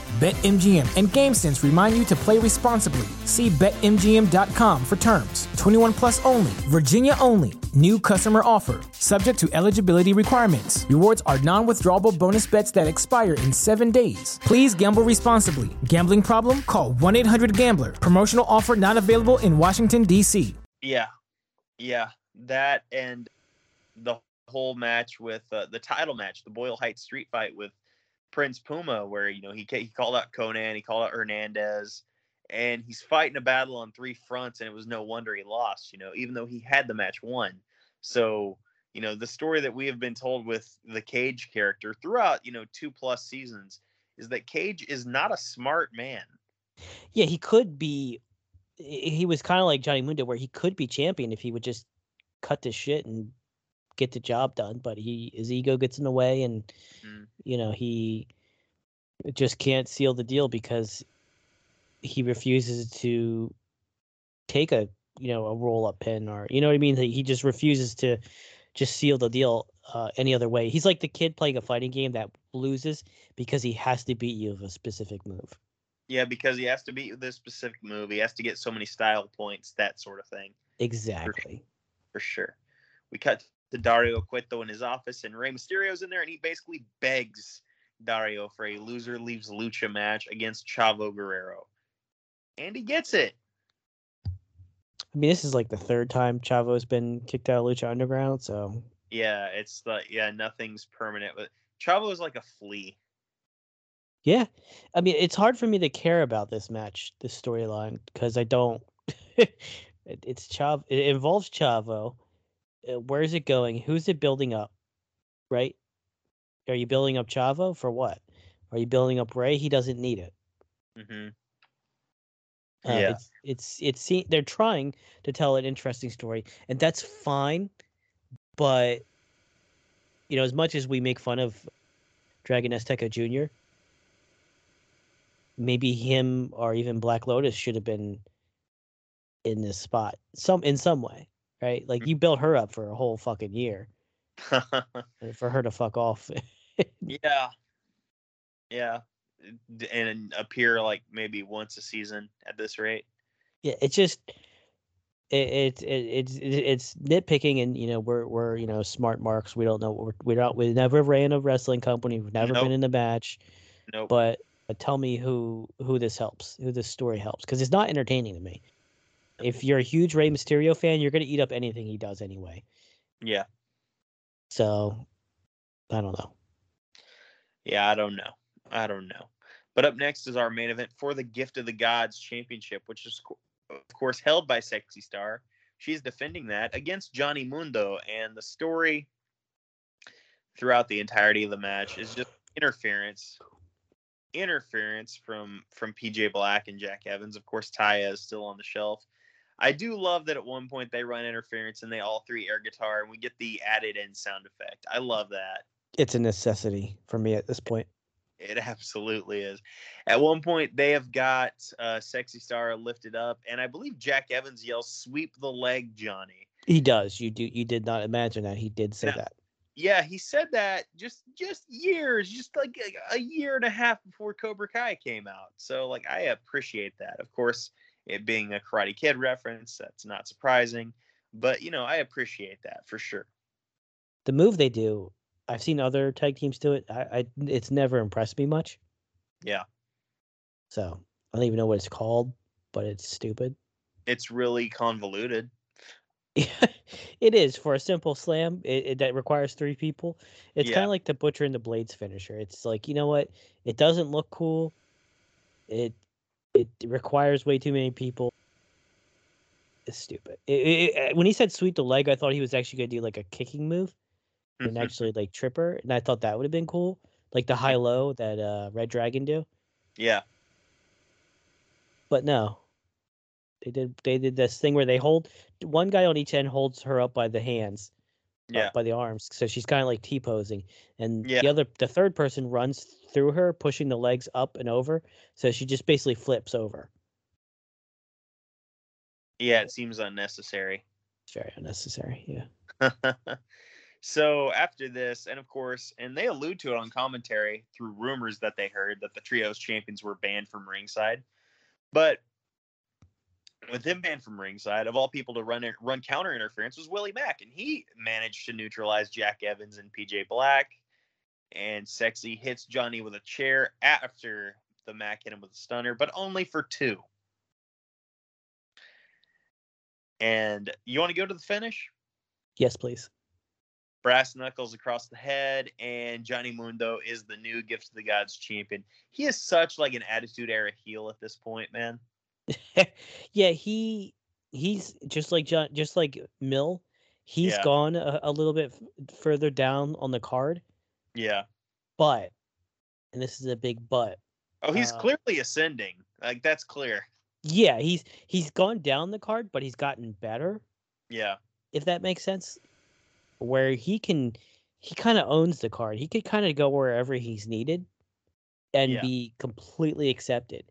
BetMGM 0.21 0.85
and 0.97 1.07
GameSense 1.07 1.63
remind 1.63 1.97
you 1.97 2.05
to 2.05 2.15
play 2.15 2.37
responsibly. 2.37 3.07
See 3.25 3.49
BetMGM.com 3.49 4.85
for 4.85 4.95
terms. 4.97 5.47
21 5.57 5.93
plus 5.93 6.23
only, 6.23 6.51
Virginia 6.69 7.15
only. 7.19 7.53
New 7.73 7.97
customer 7.97 8.43
offer. 8.45 8.81
Subject 8.91 9.39
to 9.39 9.49
eligibility 9.51 10.13
requirements. 10.13 10.85
Rewards 10.89 11.23
are 11.25 11.39
non 11.39 11.65
withdrawable 11.65 12.15
bonus 12.15 12.45
bets 12.45 12.69
that 12.73 12.85
expire 12.85 13.33
in 13.33 13.51
seven 13.51 13.89
days. 13.89 14.39
Please 14.43 14.75
gamble 14.75 15.01
responsibly. 15.01 15.71
Gambling 15.85 16.21
problem? 16.21 16.61
Call 16.67 16.93
1 16.93 17.15
800 17.15 17.57
Gambler. 17.57 17.93
Promotional 17.93 18.45
offer 18.47 18.75
not 18.75 18.97
available 18.97 19.39
in 19.39 19.57
Washington, 19.57 20.03
D.C. 20.03 20.53
Yeah. 20.83 21.07
Yeah. 21.79 22.09
That 22.45 22.83
and 22.91 23.27
the 23.95 24.17
whole 24.47 24.75
match 24.75 25.19
with 25.19 25.41
uh, 25.51 25.65
the 25.71 25.79
title 25.79 26.13
match, 26.13 26.43
the 26.43 26.51
Boyle 26.51 26.77
Heights 26.77 27.01
street 27.01 27.27
fight 27.31 27.55
with 27.55 27.71
Prince 28.31 28.59
Puma, 28.59 29.05
where 29.05 29.29
you 29.29 29.41
know 29.41 29.51
he 29.51 29.67
he 29.69 29.87
called 29.87 30.15
out 30.15 30.31
Konnan, 30.31 30.75
he 30.75 30.81
called 30.81 31.03
out 31.03 31.11
Hernandez, 31.11 32.03
and 32.49 32.83
he's 32.85 33.01
fighting 33.01 33.37
a 33.37 33.41
battle 33.41 33.77
on 33.77 33.91
three 33.91 34.13
fronts, 34.13 34.59
and 34.59 34.67
it 34.67 34.73
was 34.73 34.87
no 34.87 35.03
wonder 35.03 35.35
he 35.35 35.43
lost. 35.43 35.91
You 35.93 35.99
know, 35.99 36.11
even 36.15 36.33
though 36.33 36.45
he 36.45 36.59
had 36.59 36.87
the 36.87 36.93
match 36.93 37.21
won. 37.21 37.53
So 38.01 38.57
you 38.93 39.01
know 39.01 39.15
the 39.15 39.27
story 39.27 39.61
that 39.61 39.73
we 39.73 39.87
have 39.87 39.99
been 39.99 40.15
told 40.15 40.45
with 40.45 40.77
the 40.85 41.01
Cage 41.01 41.49
character 41.53 41.93
throughout 41.93 42.45
you 42.45 42.51
know 42.51 42.65
two 42.73 42.91
plus 42.91 43.25
seasons 43.25 43.79
is 44.17 44.29
that 44.29 44.47
Cage 44.47 44.85
is 44.87 45.05
not 45.05 45.33
a 45.33 45.37
smart 45.37 45.89
man. 45.93 46.23
Yeah, 47.13 47.25
he 47.25 47.37
could 47.37 47.77
be. 47.77 48.21
He 48.77 49.25
was 49.25 49.41
kind 49.41 49.59
of 49.59 49.67
like 49.67 49.81
Johnny 49.81 50.01
Mundo, 50.01 50.25
where 50.25 50.37
he 50.37 50.47
could 50.47 50.75
be 50.75 50.87
champion 50.87 51.31
if 51.31 51.39
he 51.39 51.51
would 51.51 51.63
just 51.63 51.85
cut 52.41 52.61
the 52.63 52.71
shit 52.71 53.05
and 53.05 53.31
get 53.95 54.11
the 54.11 54.19
job 54.19 54.55
done, 54.55 54.79
but 54.79 54.97
he 54.97 55.31
his 55.33 55.51
ego 55.51 55.77
gets 55.77 55.97
in 55.97 56.03
the 56.03 56.11
way, 56.11 56.43
and 56.43 56.63
mm. 57.05 57.25
you 57.43 57.57
know 57.57 57.71
he 57.71 58.27
just 59.33 59.57
can't 59.57 59.87
seal 59.87 60.13
the 60.13 60.23
deal 60.23 60.47
because 60.47 61.05
he 62.01 62.23
refuses 62.23 62.89
to 62.89 63.53
take 64.47 64.71
a 64.71 64.89
you 65.19 65.27
know 65.27 65.45
a 65.45 65.55
roll 65.55 65.85
up 65.85 65.99
pin 65.99 66.27
or 66.27 66.47
you 66.49 66.61
know 66.61 66.67
what 66.67 66.75
I 66.75 66.79
mean. 66.79 66.95
He 66.95 67.23
just 67.23 67.43
refuses 67.43 67.95
to 67.95 68.17
just 68.73 68.95
seal 68.95 69.17
the 69.17 69.29
deal 69.29 69.67
uh, 69.93 70.09
any 70.17 70.33
other 70.33 70.49
way. 70.49 70.69
He's 70.69 70.85
like 70.85 70.99
the 70.99 71.07
kid 71.07 71.35
playing 71.35 71.57
a 71.57 71.61
fighting 71.61 71.91
game 71.91 72.13
that 72.13 72.29
loses 72.53 73.03
because 73.35 73.61
he 73.61 73.73
has 73.73 74.03
to 74.05 74.15
beat 74.15 74.35
you 74.35 74.51
with 74.51 74.61
a 74.61 74.69
specific 74.69 75.25
move. 75.25 75.51
Yeah, 76.07 76.25
because 76.25 76.57
he 76.57 76.65
has 76.65 76.83
to 76.83 76.91
beat 76.91 77.05
you 77.05 77.13
with 77.13 77.23
a 77.23 77.31
specific 77.31 77.81
move. 77.83 78.09
He 78.09 78.17
has 78.17 78.33
to 78.33 78.43
get 78.43 78.57
so 78.57 78.71
many 78.71 78.85
style 78.85 79.29
points, 79.37 79.73
that 79.77 79.99
sort 79.99 80.19
of 80.19 80.27
thing. 80.27 80.51
Exactly. 80.79 81.63
For, 82.11 82.19
for 82.19 82.19
sure. 82.19 82.55
We 83.11 83.17
cut 83.17 83.43
to 83.71 83.77
Dario 83.77 84.21
Cueto 84.21 84.61
in 84.61 84.67
his 84.67 84.81
office, 84.81 85.23
and 85.23 85.35
Rey 85.35 85.51
Mysterio's 85.51 86.01
in 86.01 86.09
there, 86.09 86.21
and 86.21 86.29
he 86.29 86.37
basically 86.37 86.85
begs 86.99 87.61
Dario 88.03 88.49
for 88.49 88.65
a 88.65 88.77
loser 88.77 89.17
leaves 89.17 89.49
lucha 89.49 89.91
match 89.91 90.27
against 90.31 90.67
Chavo 90.67 91.15
Guerrero, 91.15 91.67
and 92.57 92.75
he 92.75 92.81
gets 92.81 93.13
it. 93.13 93.33
I 94.25 95.17
mean, 95.17 95.29
this 95.29 95.43
is 95.43 95.53
like 95.53 95.69
the 95.69 95.77
third 95.77 96.09
time 96.09 96.39
Chavo's 96.39 96.85
been 96.85 97.21
kicked 97.21 97.49
out 97.49 97.59
of 97.59 97.65
Lucha 97.65 97.89
Underground, 97.89 98.41
so 98.41 98.81
yeah, 99.09 99.47
it's 99.47 99.81
the 99.81 99.99
yeah, 100.09 100.31
nothing's 100.31 100.85
permanent. 100.85 101.33
But 101.35 101.49
Chavo 101.81 102.11
is 102.11 102.19
like 102.19 102.35
a 102.35 102.41
flea. 102.41 102.97
Yeah, 104.23 104.45
I 104.93 105.01
mean, 105.01 105.15
it's 105.17 105.35
hard 105.35 105.57
for 105.57 105.67
me 105.67 105.79
to 105.79 105.89
care 105.89 106.21
about 106.21 106.49
this 106.49 106.69
match, 106.69 107.13
this 107.19 107.39
storyline, 107.39 107.99
because 108.13 108.37
I 108.37 108.43
don't. 108.43 108.81
it's 110.05 110.47
Chavo. 110.47 110.83
It 110.87 110.99
involves 111.07 111.49
Chavo 111.49 112.15
uh, 112.87 112.99
where 112.99 113.21
is 113.21 113.33
it 113.33 113.45
going? 113.45 113.77
Who's 113.77 114.07
it 114.07 114.19
building 114.19 114.53
up? 114.53 114.71
Right? 115.49 115.75
Are 116.67 116.75
you 116.75 116.87
building 116.87 117.17
up 117.17 117.27
Chavo 117.27 117.75
for 117.75 117.91
what? 117.91 118.19
Are 118.71 118.77
you 118.77 118.85
building 118.85 119.19
up 119.19 119.35
Rey? 119.35 119.57
He 119.57 119.69
doesn't 119.69 119.99
need 119.99 120.19
it. 120.19 120.33
Mm-hmm. 120.97 121.29
Uh, 122.89 122.93
yeah. 122.93 123.09
It's 123.11 123.29
it's 123.43 123.77
it's 124.09 124.29
they're 124.29 124.41
trying 124.41 124.95
to 125.23 125.31
tell 125.31 125.55
an 125.55 125.65
interesting 125.65 126.09
story, 126.09 126.45
and 126.67 126.79
that's 126.79 127.01
fine. 127.01 127.69
But 128.55 129.01
you 130.29 130.37
know, 130.37 130.43
as 130.43 130.53
much 130.53 130.75
as 130.75 130.87
we 130.87 130.99
make 130.99 131.19
fun 131.19 131.39
of 131.39 131.69
Dragon 132.43 132.71
Azteca 132.71 133.09
Jr., 133.09 133.51
maybe 135.57 135.93
him 135.93 136.49
or 136.53 136.73
even 136.73 136.99
Black 136.99 137.27
Lotus 137.27 137.53
should 137.53 137.75
have 137.75 137.83
been 137.83 138.19
in 139.43 139.61
this 139.61 139.77
spot 139.77 140.15
some 140.35 140.63
in 140.63 140.77
some 140.77 141.01
way 141.01 141.27
right? 141.61 141.87
Like 141.87 142.03
mm. 142.03 142.07
you 142.07 142.15
built 142.15 142.39
her 142.39 142.55
up 142.55 142.71
for 142.71 142.87
a 142.87 142.95
whole 142.95 143.17
fucking 143.17 143.53
year 143.53 143.87
for 145.33 145.49
her 145.49 145.61
to 145.61 145.71
fuck 145.71 145.97
off. 145.97 146.29
yeah, 147.01 147.49
yeah, 148.69 148.99
and 149.91 150.33
appear 150.37 150.81
like 150.81 151.03
maybe 151.11 151.43
once 151.43 151.77
a 151.77 151.81
season 151.81 152.29
at 152.47 152.57
this 152.57 152.79
rate. 152.79 153.05
Yeah, 153.61 153.75
it's 153.81 153.95
just 153.95 154.19
it, 155.29 155.35
it, 155.35 155.83
it 155.83 155.87
it's 155.87 156.39
it's 156.41 156.93
nitpicking, 156.95 157.61
and 157.61 157.77
you 157.77 157.87
know 157.87 157.99
we're 157.99 158.27
we're 158.27 158.57
you 158.57 158.67
know 158.67 158.81
smart 158.83 159.21
marks. 159.21 159.55
We 159.55 159.65
don't 159.65 159.81
know 159.81 159.91
we're 159.91 160.11
we 160.23 160.35
don't 160.35 160.55
we 160.55 160.73
never 160.73 161.03
ran 161.03 161.31
a 161.31 161.39
wrestling 161.39 161.81
company. 161.81 162.19
We've 162.19 162.33
never 162.33 162.53
nope. 162.53 162.63
been 162.63 162.71
in 162.71 162.83
a 162.83 162.89
match. 162.89 163.39
Nope. 163.93 164.09
But, 164.09 164.39
but 164.67 164.79
tell 164.79 164.97
me 164.97 165.17
who 165.17 165.67
who 165.79 165.99
this 165.99 166.17
helps, 166.17 166.57
who 166.61 166.71
this 166.71 166.87
story 166.87 167.17
helps, 167.17 167.45
because 167.45 167.61
it's 167.61 167.71
not 167.71 167.89
entertaining 167.89 168.35
to 168.35 168.41
me 168.41 168.61
if 169.43 169.63
you're 169.63 169.79
a 169.79 169.83
huge 169.83 170.15
Rey 170.15 170.29
Mysterio 170.29 170.75
fan, 170.75 171.01
you're 171.01 171.11
gonna 171.11 171.25
eat 171.25 171.39
up 171.39 171.51
anything 171.51 171.85
he 171.85 171.97
does 171.97 172.21
anyway. 172.21 172.63
Yeah. 173.21 173.43
So, 174.49 175.07
I 175.91 176.01
don't 176.01 176.17
know. 176.17 176.33
Yeah, 177.63 177.89
I 177.89 177.95
don't 177.95 178.15
know. 178.15 178.31
I 178.69 178.87
don't 178.87 179.07
know. 179.07 179.29
But 179.75 179.85
up 179.85 179.95
next 179.95 180.27
is 180.27 180.35
our 180.35 180.49
main 180.49 180.69
event 180.69 180.91
for 180.97 181.13
the 181.13 181.23
Gift 181.23 181.57
of 181.57 181.65
the 181.65 181.73
Gods 181.73 182.19
Championship, 182.19 182.83
which 182.87 183.05
is 183.05 183.21
of 183.69 183.81
course 183.93 184.19
held 184.19 184.47
by 184.47 184.59
Sexy 184.59 185.01
Star. 185.01 185.41
She's 185.77 186.01
defending 186.01 186.47
that 186.47 186.75
against 186.75 187.13
Johnny 187.13 187.43
Mundo, 187.43 187.97
and 188.07 188.35
the 188.35 188.41
story 188.41 189.07
throughout 190.57 190.87
the 190.87 190.99
entirety 190.99 191.43
of 191.43 191.49
the 191.49 191.57
match 191.57 191.97
is 191.97 192.13
just 192.13 192.29
interference 192.55 193.39
interference 194.33 195.15
from 195.15 195.63
from 195.73 195.93
PJ 195.93 196.31
Black 196.31 196.67
and 196.67 196.79
Jack 196.79 197.03
Evans. 197.05 197.35
Of 197.35 197.45
course, 197.45 197.71
Taya 197.71 198.13
is 198.13 198.21
still 198.21 198.45
on 198.45 198.57
the 198.57 198.63
shelf. 198.63 199.05
I 199.61 199.71
do 199.71 199.95
love 199.95 200.25
that 200.25 200.35
at 200.37 200.43
one 200.43 200.67
point 200.67 200.91
they 200.91 201.03
run 201.03 201.23
interference 201.23 201.83
and 201.83 201.91
they 201.91 201.99
all 201.99 202.23
three 202.27 202.49
air 202.49 202.59
guitar 202.59 203.01
and 203.01 203.09
we 203.09 203.17
get 203.17 203.33
the 203.39 203.61
added 203.61 203.95
in 203.95 204.13
sound 204.13 204.47
effect. 204.47 204.85
I 204.91 204.97
love 204.97 205.29
that. 205.29 205.63
It's 205.97 206.15
a 206.15 206.19
necessity 206.19 206.97
for 207.07 207.19
me 207.19 207.35
at 207.35 207.45
this 207.47 207.59
point. 207.59 207.85
It 208.39 208.57
absolutely 208.57 209.41
is. 209.41 209.61
At 210.07 210.19
one 210.19 210.41
point, 210.41 210.75
they 210.75 210.91
have 210.91 211.11
got 211.11 211.53
uh, 211.77 211.99
Sexy 211.99 212.39
Star 212.39 212.75
lifted 212.75 213.15
up, 213.15 213.39
and 213.47 213.61
I 213.61 213.67
believe 213.67 213.99
Jack 213.99 214.31
Evans 214.31 214.65
yells, 214.65 214.89
"Sweep 214.89 215.39
the 215.39 215.51
leg, 215.51 215.95
Johnny." 215.95 216.47
He 216.65 216.81
does. 216.81 217.19
You 217.19 217.29
do. 217.29 217.43
You 217.43 217.65
did 217.65 217.85
not 217.85 218.01
imagine 218.01 218.43
that 218.45 218.57
he 218.57 218.69
did 218.69 218.95
say 218.95 219.07
No. 219.07 219.13
that. 219.17 219.33
Yeah, 219.75 220.01
he 220.01 220.17
said 220.17 220.47
that 220.53 220.85
just 220.95 221.23
just 221.37 221.65
years, 221.69 222.29
just 222.29 222.55
like 222.57 222.75
a, 222.83 223.15
a 223.15 223.19
year 223.19 223.55
and 223.55 223.63
a 223.65 223.69
half 223.69 224.03
before 224.03 224.33
Cobra 224.33 224.67
Kai 224.67 224.95
came 224.95 225.27
out. 225.27 225.51
So 225.57 225.87
like 225.87 226.05
I 226.09 226.21
appreciate 226.21 226.93
that. 226.99 227.19
Of 227.19 227.31
course, 227.31 227.69
it 228.05 228.25
being 228.25 228.53
a 228.53 228.59
Karate 228.59 228.95
Kid 228.95 229.17
reference, 229.17 229.77
that's 229.77 230.05
not 230.05 230.27
surprising. 230.27 230.93
But 231.33 231.61
you 231.61 231.71
know, 231.71 231.83
I 231.83 231.95
appreciate 231.97 232.61
that 232.63 232.87
for 232.87 232.97
sure. 232.97 233.25
The 234.25 234.33
move 234.33 234.57
they 234.57 234.69
do, 234.69 235.11
I've 235.47 235.63
seen 235.63 235.79
other 235.79 236.11
tag 236.11 236.35
teams 236.35 236.59
do 236.59 236.73
it. 236.73 236.85
I, 236.89 237.01
I 237.01 237.25
it's 237.47 237.71
never 237.71 237.99
impressed 237.99 238.37
me 238.37 238.45
much. 238.45 238.79
Yeah. 239.43 239.63
So 240.69 240.99
I 241.33 241.37
don't 241.37 241.45
even 241.45 241.57
know 241.57 241.65
what 241.65 241.77
it's 241.77 241.89
called, 241.89 242.33
but 242.71 242.85
it's 242.85 243.09
stupid. 243.09 243.55
It's 244.05 244.31
really 244.31 244.69
convoluted. 244.69 245.49
it 246.35 247.35
is 247.35 247.57
for 247.57 247.73
a 247.73 247.79
simple 247.79 248.15
slam. 248.15 248.61
It, 248.63 248.85
it 248.85 248.97
that 248.99 249.13
requires 249.13 249.53
three 249.53 249.75
people. 249.75 250.17
It's 250.55 250.69
kind 250.69 250.85
of 250.85 250.89
like 250.89 251.03
the 251.03 251.13
butcher 251.13 251.43
and 251.43 251.53
the 251.53 251.59
blades 251.59 251.93
finisher. 251.93 252.37
It's 252.37 252.65
like 252.65 252.87
you 252.87 252.93
know 252.93 253.07
what? 253.07 253.29
It 253.65 253.77
doesn't 253.77 254.09
look 254.09 254.29
cool. 254.29 254.73
It 255.67 255.93
it 256.53 256.67
requires 256.85 257.45
way 257.45 257.57
too 257.59 257.73
many 257.73 257.91
people. 257.91 258.31
It's 259.87 259.97
stupid. 259.97 260.37
It, 260.47 260.53
it, 260.53 260.95
it- 260.95 261.15
when 261.15 261.25
he 261.25 261.33
said 261.33 261.51
sweep 261.51 261.75
the 261.75 261.83
leg, 261.83 262.09
I 262.09 262.15
thought 262.15 262.33
he 262.33 262.41
was 262.41 262.53
actually 262.53 262.77
gonna 262.77 262.87
do 262.87 263.01
like 263.01 263.17
a 263.17 263.23
kicking 263.23 263.67
move 263.67 263.93
and 264.59 264.75
Mhm. 264.75 264.81
actually 264.81 265.11
like 265.13 265.31
tripper, 265.31 265.79
and 265.83 265.91
I 265.93 265.99
thought 265.99 266.21
that 266.21 266.37
would 266.37 266.45
have 266.45 266.51
been 266.51 266.67
cool, 266.67 266.99
like 267.33 267.47
the 267.47 267.55
high 267.55 267.75
low 267.75 268.13
that 268.13 268.39
uh, 268.39 268.69
Red 268.73 268.89
Dragon 268.89 269.25
do. 269.25 269.45
yeah. 269.97 270.21
But 272.09 272.25
no, 272.25 272.59
they 273.63 273.71
did 273.71 273.95
they 274.03 274.17
did 274.17 274.35
this 274.35 274.57
thing 274.57 274.73
where 274.73 274.85
they 274.85 274.97
hold 274.97 275.29
one 275.63 275.89
guy 275.89 276.05
on 276.05 276.17
each 276.17 276.33
end 276.33 276.47
holds 276.49 276.81
her 276.83 276.99
up 276.99 277.13
by 277.13 277.27
the 277.29 277.39
hands, 277.41 277.91
uh, 277.97 278.00
Uh, 278.53 278.59
yeah. 278.59 278.69
by 278.73 278.83
the 278.83 278.91
arms, 278.91 279.29
so 279.31 279.47
she's 279.47 279.65
kind 279.65 279.81
of 279.81 279.87
like 279.87 280.01
T 280.01 280.19
posing, 280.19 280.63
and 280.99 281.29
Yeah. 281.29 281.41
the 281.41 281.47
other 281.47 281.65
the 281.79 281.87
third 281.87 282.15
person 282.15 282.49
runs 282.49 282.83
through 283.13 283.31
her, 283.31 283.53
pushing 283.53 283.87
the 283.89 283.97
legs 283.97 284.27
up 284.33 284.57
and 284.57 284.67
over, 284.67 285.01
so 285.35 285.51
she 285.51 285.65
just 285.65 285.85
basically 285.85 286.15
flips 286.15 286.53
over. 286.55 286.89
Yeah, 289.39 289.61
it 289.61 289.71
seems 289.71 289.99
unnecessary. 289.99 290.83
It's 291.23 291.33
very 291.33 291.51
unnecessary. 291.55 292.23
Yeah. 292.79 292.91
so 294.01 294.51
after 294.53 294.87
this, 294.89 295.27
and 295.27 295.39
of 295.39 295.47
course, 295.47 295.93
and 295.97 296.15
they 296.15 296.27
allude 296.27 296.59
to 296.59 296.71
it 296.71 296.77
on 296.77 296.89
commentary 296.89 297.65
through 297.75 297.91
rumors 297.97 298.39
that 298.39 298.55
they 298.57 298.67
heard 298.67 298.99
that 299.01 299.13
the 299.13 299.21
trios 299.21 299.57
champions 299.57 300.03
were 300.03 300.15
banned 300.15 300.47
from 300.49 300.67
ringside. 300.67 301.23
But 301.93 302.19
with 303.69 303.83
him 303.83 304.01
banned 304.01 304.23
from 304.23 304.39
ringside, 304.39 304.87
of 304.87 304.95
all 304.95 305.07
people 305.07 305.33
to 305.35 305.43
run 305.43 305.63
run 305.81 306.01
counter 306.01 306.33
interference 306.33 306.77
was 306.77 306.89
Willie 306.89 307.11
Mack, 307.13 307.41
and 307.41 307.51
he 307.53 307.85
managed 307.97 308.45
to 308.45 308.53
neutralize 308.53 309.09
Jack 309.09 309.41
Evans 309.43 309.77
and 309.77 309.91
PJ 309.91 310.27
Black. 310.27 310.71
And 311.53 311.87
Sexy 311.87 312.35
hits 312.35 312.65
Johnny 312.65 313.01
with 313.01 313.13
a 313.13 313.19
chair 313.21 313.73
after 313.81 314.55
the 314.85 314.93
Mack 314.93 315.23
hit 315.25 315.33
him 315.33 315.41
with 315.41 315.51
a 315.51 315.55
stunner, 315.55 315.93
but 315.93 316.09
only 316.15 316.43
for 316.45 316.63
two. 316.63 316.97
And 320.19 320.69
you 320.85 320.99
want 320.99 321.09
to 321.09 321.15
go 321.15 321.25
to 321.25 321.33
the 321.33 321.39
finish? 321.39 321.89
Yes, 322.57 322.77
please. 322.77 323.09
brass 324.03 324.35
knuckles 324.35 324.73
across 324.73 325.07
the 325.07 325.15
head, 325.15 325.69
and 325.79 326.23
Johnny 326.23 326.51
Mundo 326.51 326.99
is 327.05 327.23
the 327.23 327.37
new 327.37 327.61
Gift 327.61 327.89
of 327.89 327.95
the 327.95 328.03
Gods 328.03 328.35
champion. 328.37 328.83
He 329.11 329.25
is 329.25 329.39
such 329.41 329.77
like 329.77 329.93
an 329.93 330.03
attitude 330.09 330.49
era 330.49 330.71
heel 330.83 331.09
at 331.09 331.19
this 331.19 331.35
point, 331.35 331.71
man. 331.73 331.99
yeah, 333.33 333.49
he 333.51 334.13
he's 334.51 334.93
just 335.07 335.31
like 335.31 335.45
John, 335.45 335.69
just 335.73 335.95
like 335.95 336.19
Mil. 336.39 336.81
He's 337.25 337.53
Yeah. 337.53 337.63
gone 337.63 337.95
a, 337.95 338.19
a 338.23 338.31
little 338.31 338.53
bit 338.53 338.73
f- 338.73 339.15
further 339.15 339.49
down 339.49 339.95
on 339.99 340.11
the 340.11 340.19
card, 340.19 340.61
Yeah. 341.13 341.43
but 341.97 342.31
and 343.13 343.21
this 343.21 343.39
is 343.41 343.47
a 343.47 343.55
big 343.55 343.87
but. 343.89 344.17
Oh, 344.63 344.73
he's 344.73 344.91
Uh, 344.91 344.99
clearly 344.99 345.39
ascending. 345.39 345.95
Like 346.21 346.43
that's 346.43 346.63
clear. 346.63 347.07
Yeah, 347.43 347.79
he's 347.79 348.03
he's 348.27 348.51
gone 348.51 348.79
down 348.79 349.11
the 349.11 349.19
card, 349.19 349.51
but 349.51 349.63
he's 349.63 349.75
gotten 349.75 350.11
better. 350.13 350.61
Yeah. 351.09 351.35
if 351.73 351.85
that 351.85 352.01
makes 352.01 352.23
sense. 352.23 352.57
Where 353.39 353.71
he 353.71 353.97
can, 353.97 354.33
he 354.79 354.93
kind 354.93 355.17
of 355.17 355.27
owns 355.29 355.59
the 355.59 355.69
card. 355.69 355.97
He 355.97 356.07
could 356.07 356.25
kind 356.25 356.45
of 356.45 356.55
go 356.55 356.69
wherever 356.69 357.13
he's 357.15 357.47
needed, 357.47 357.85
and 358.73 358.91
Yeah. 358.91 359.01
be 359.01 359.33
completely 359.39 360.09
accepted. 360.09 360.63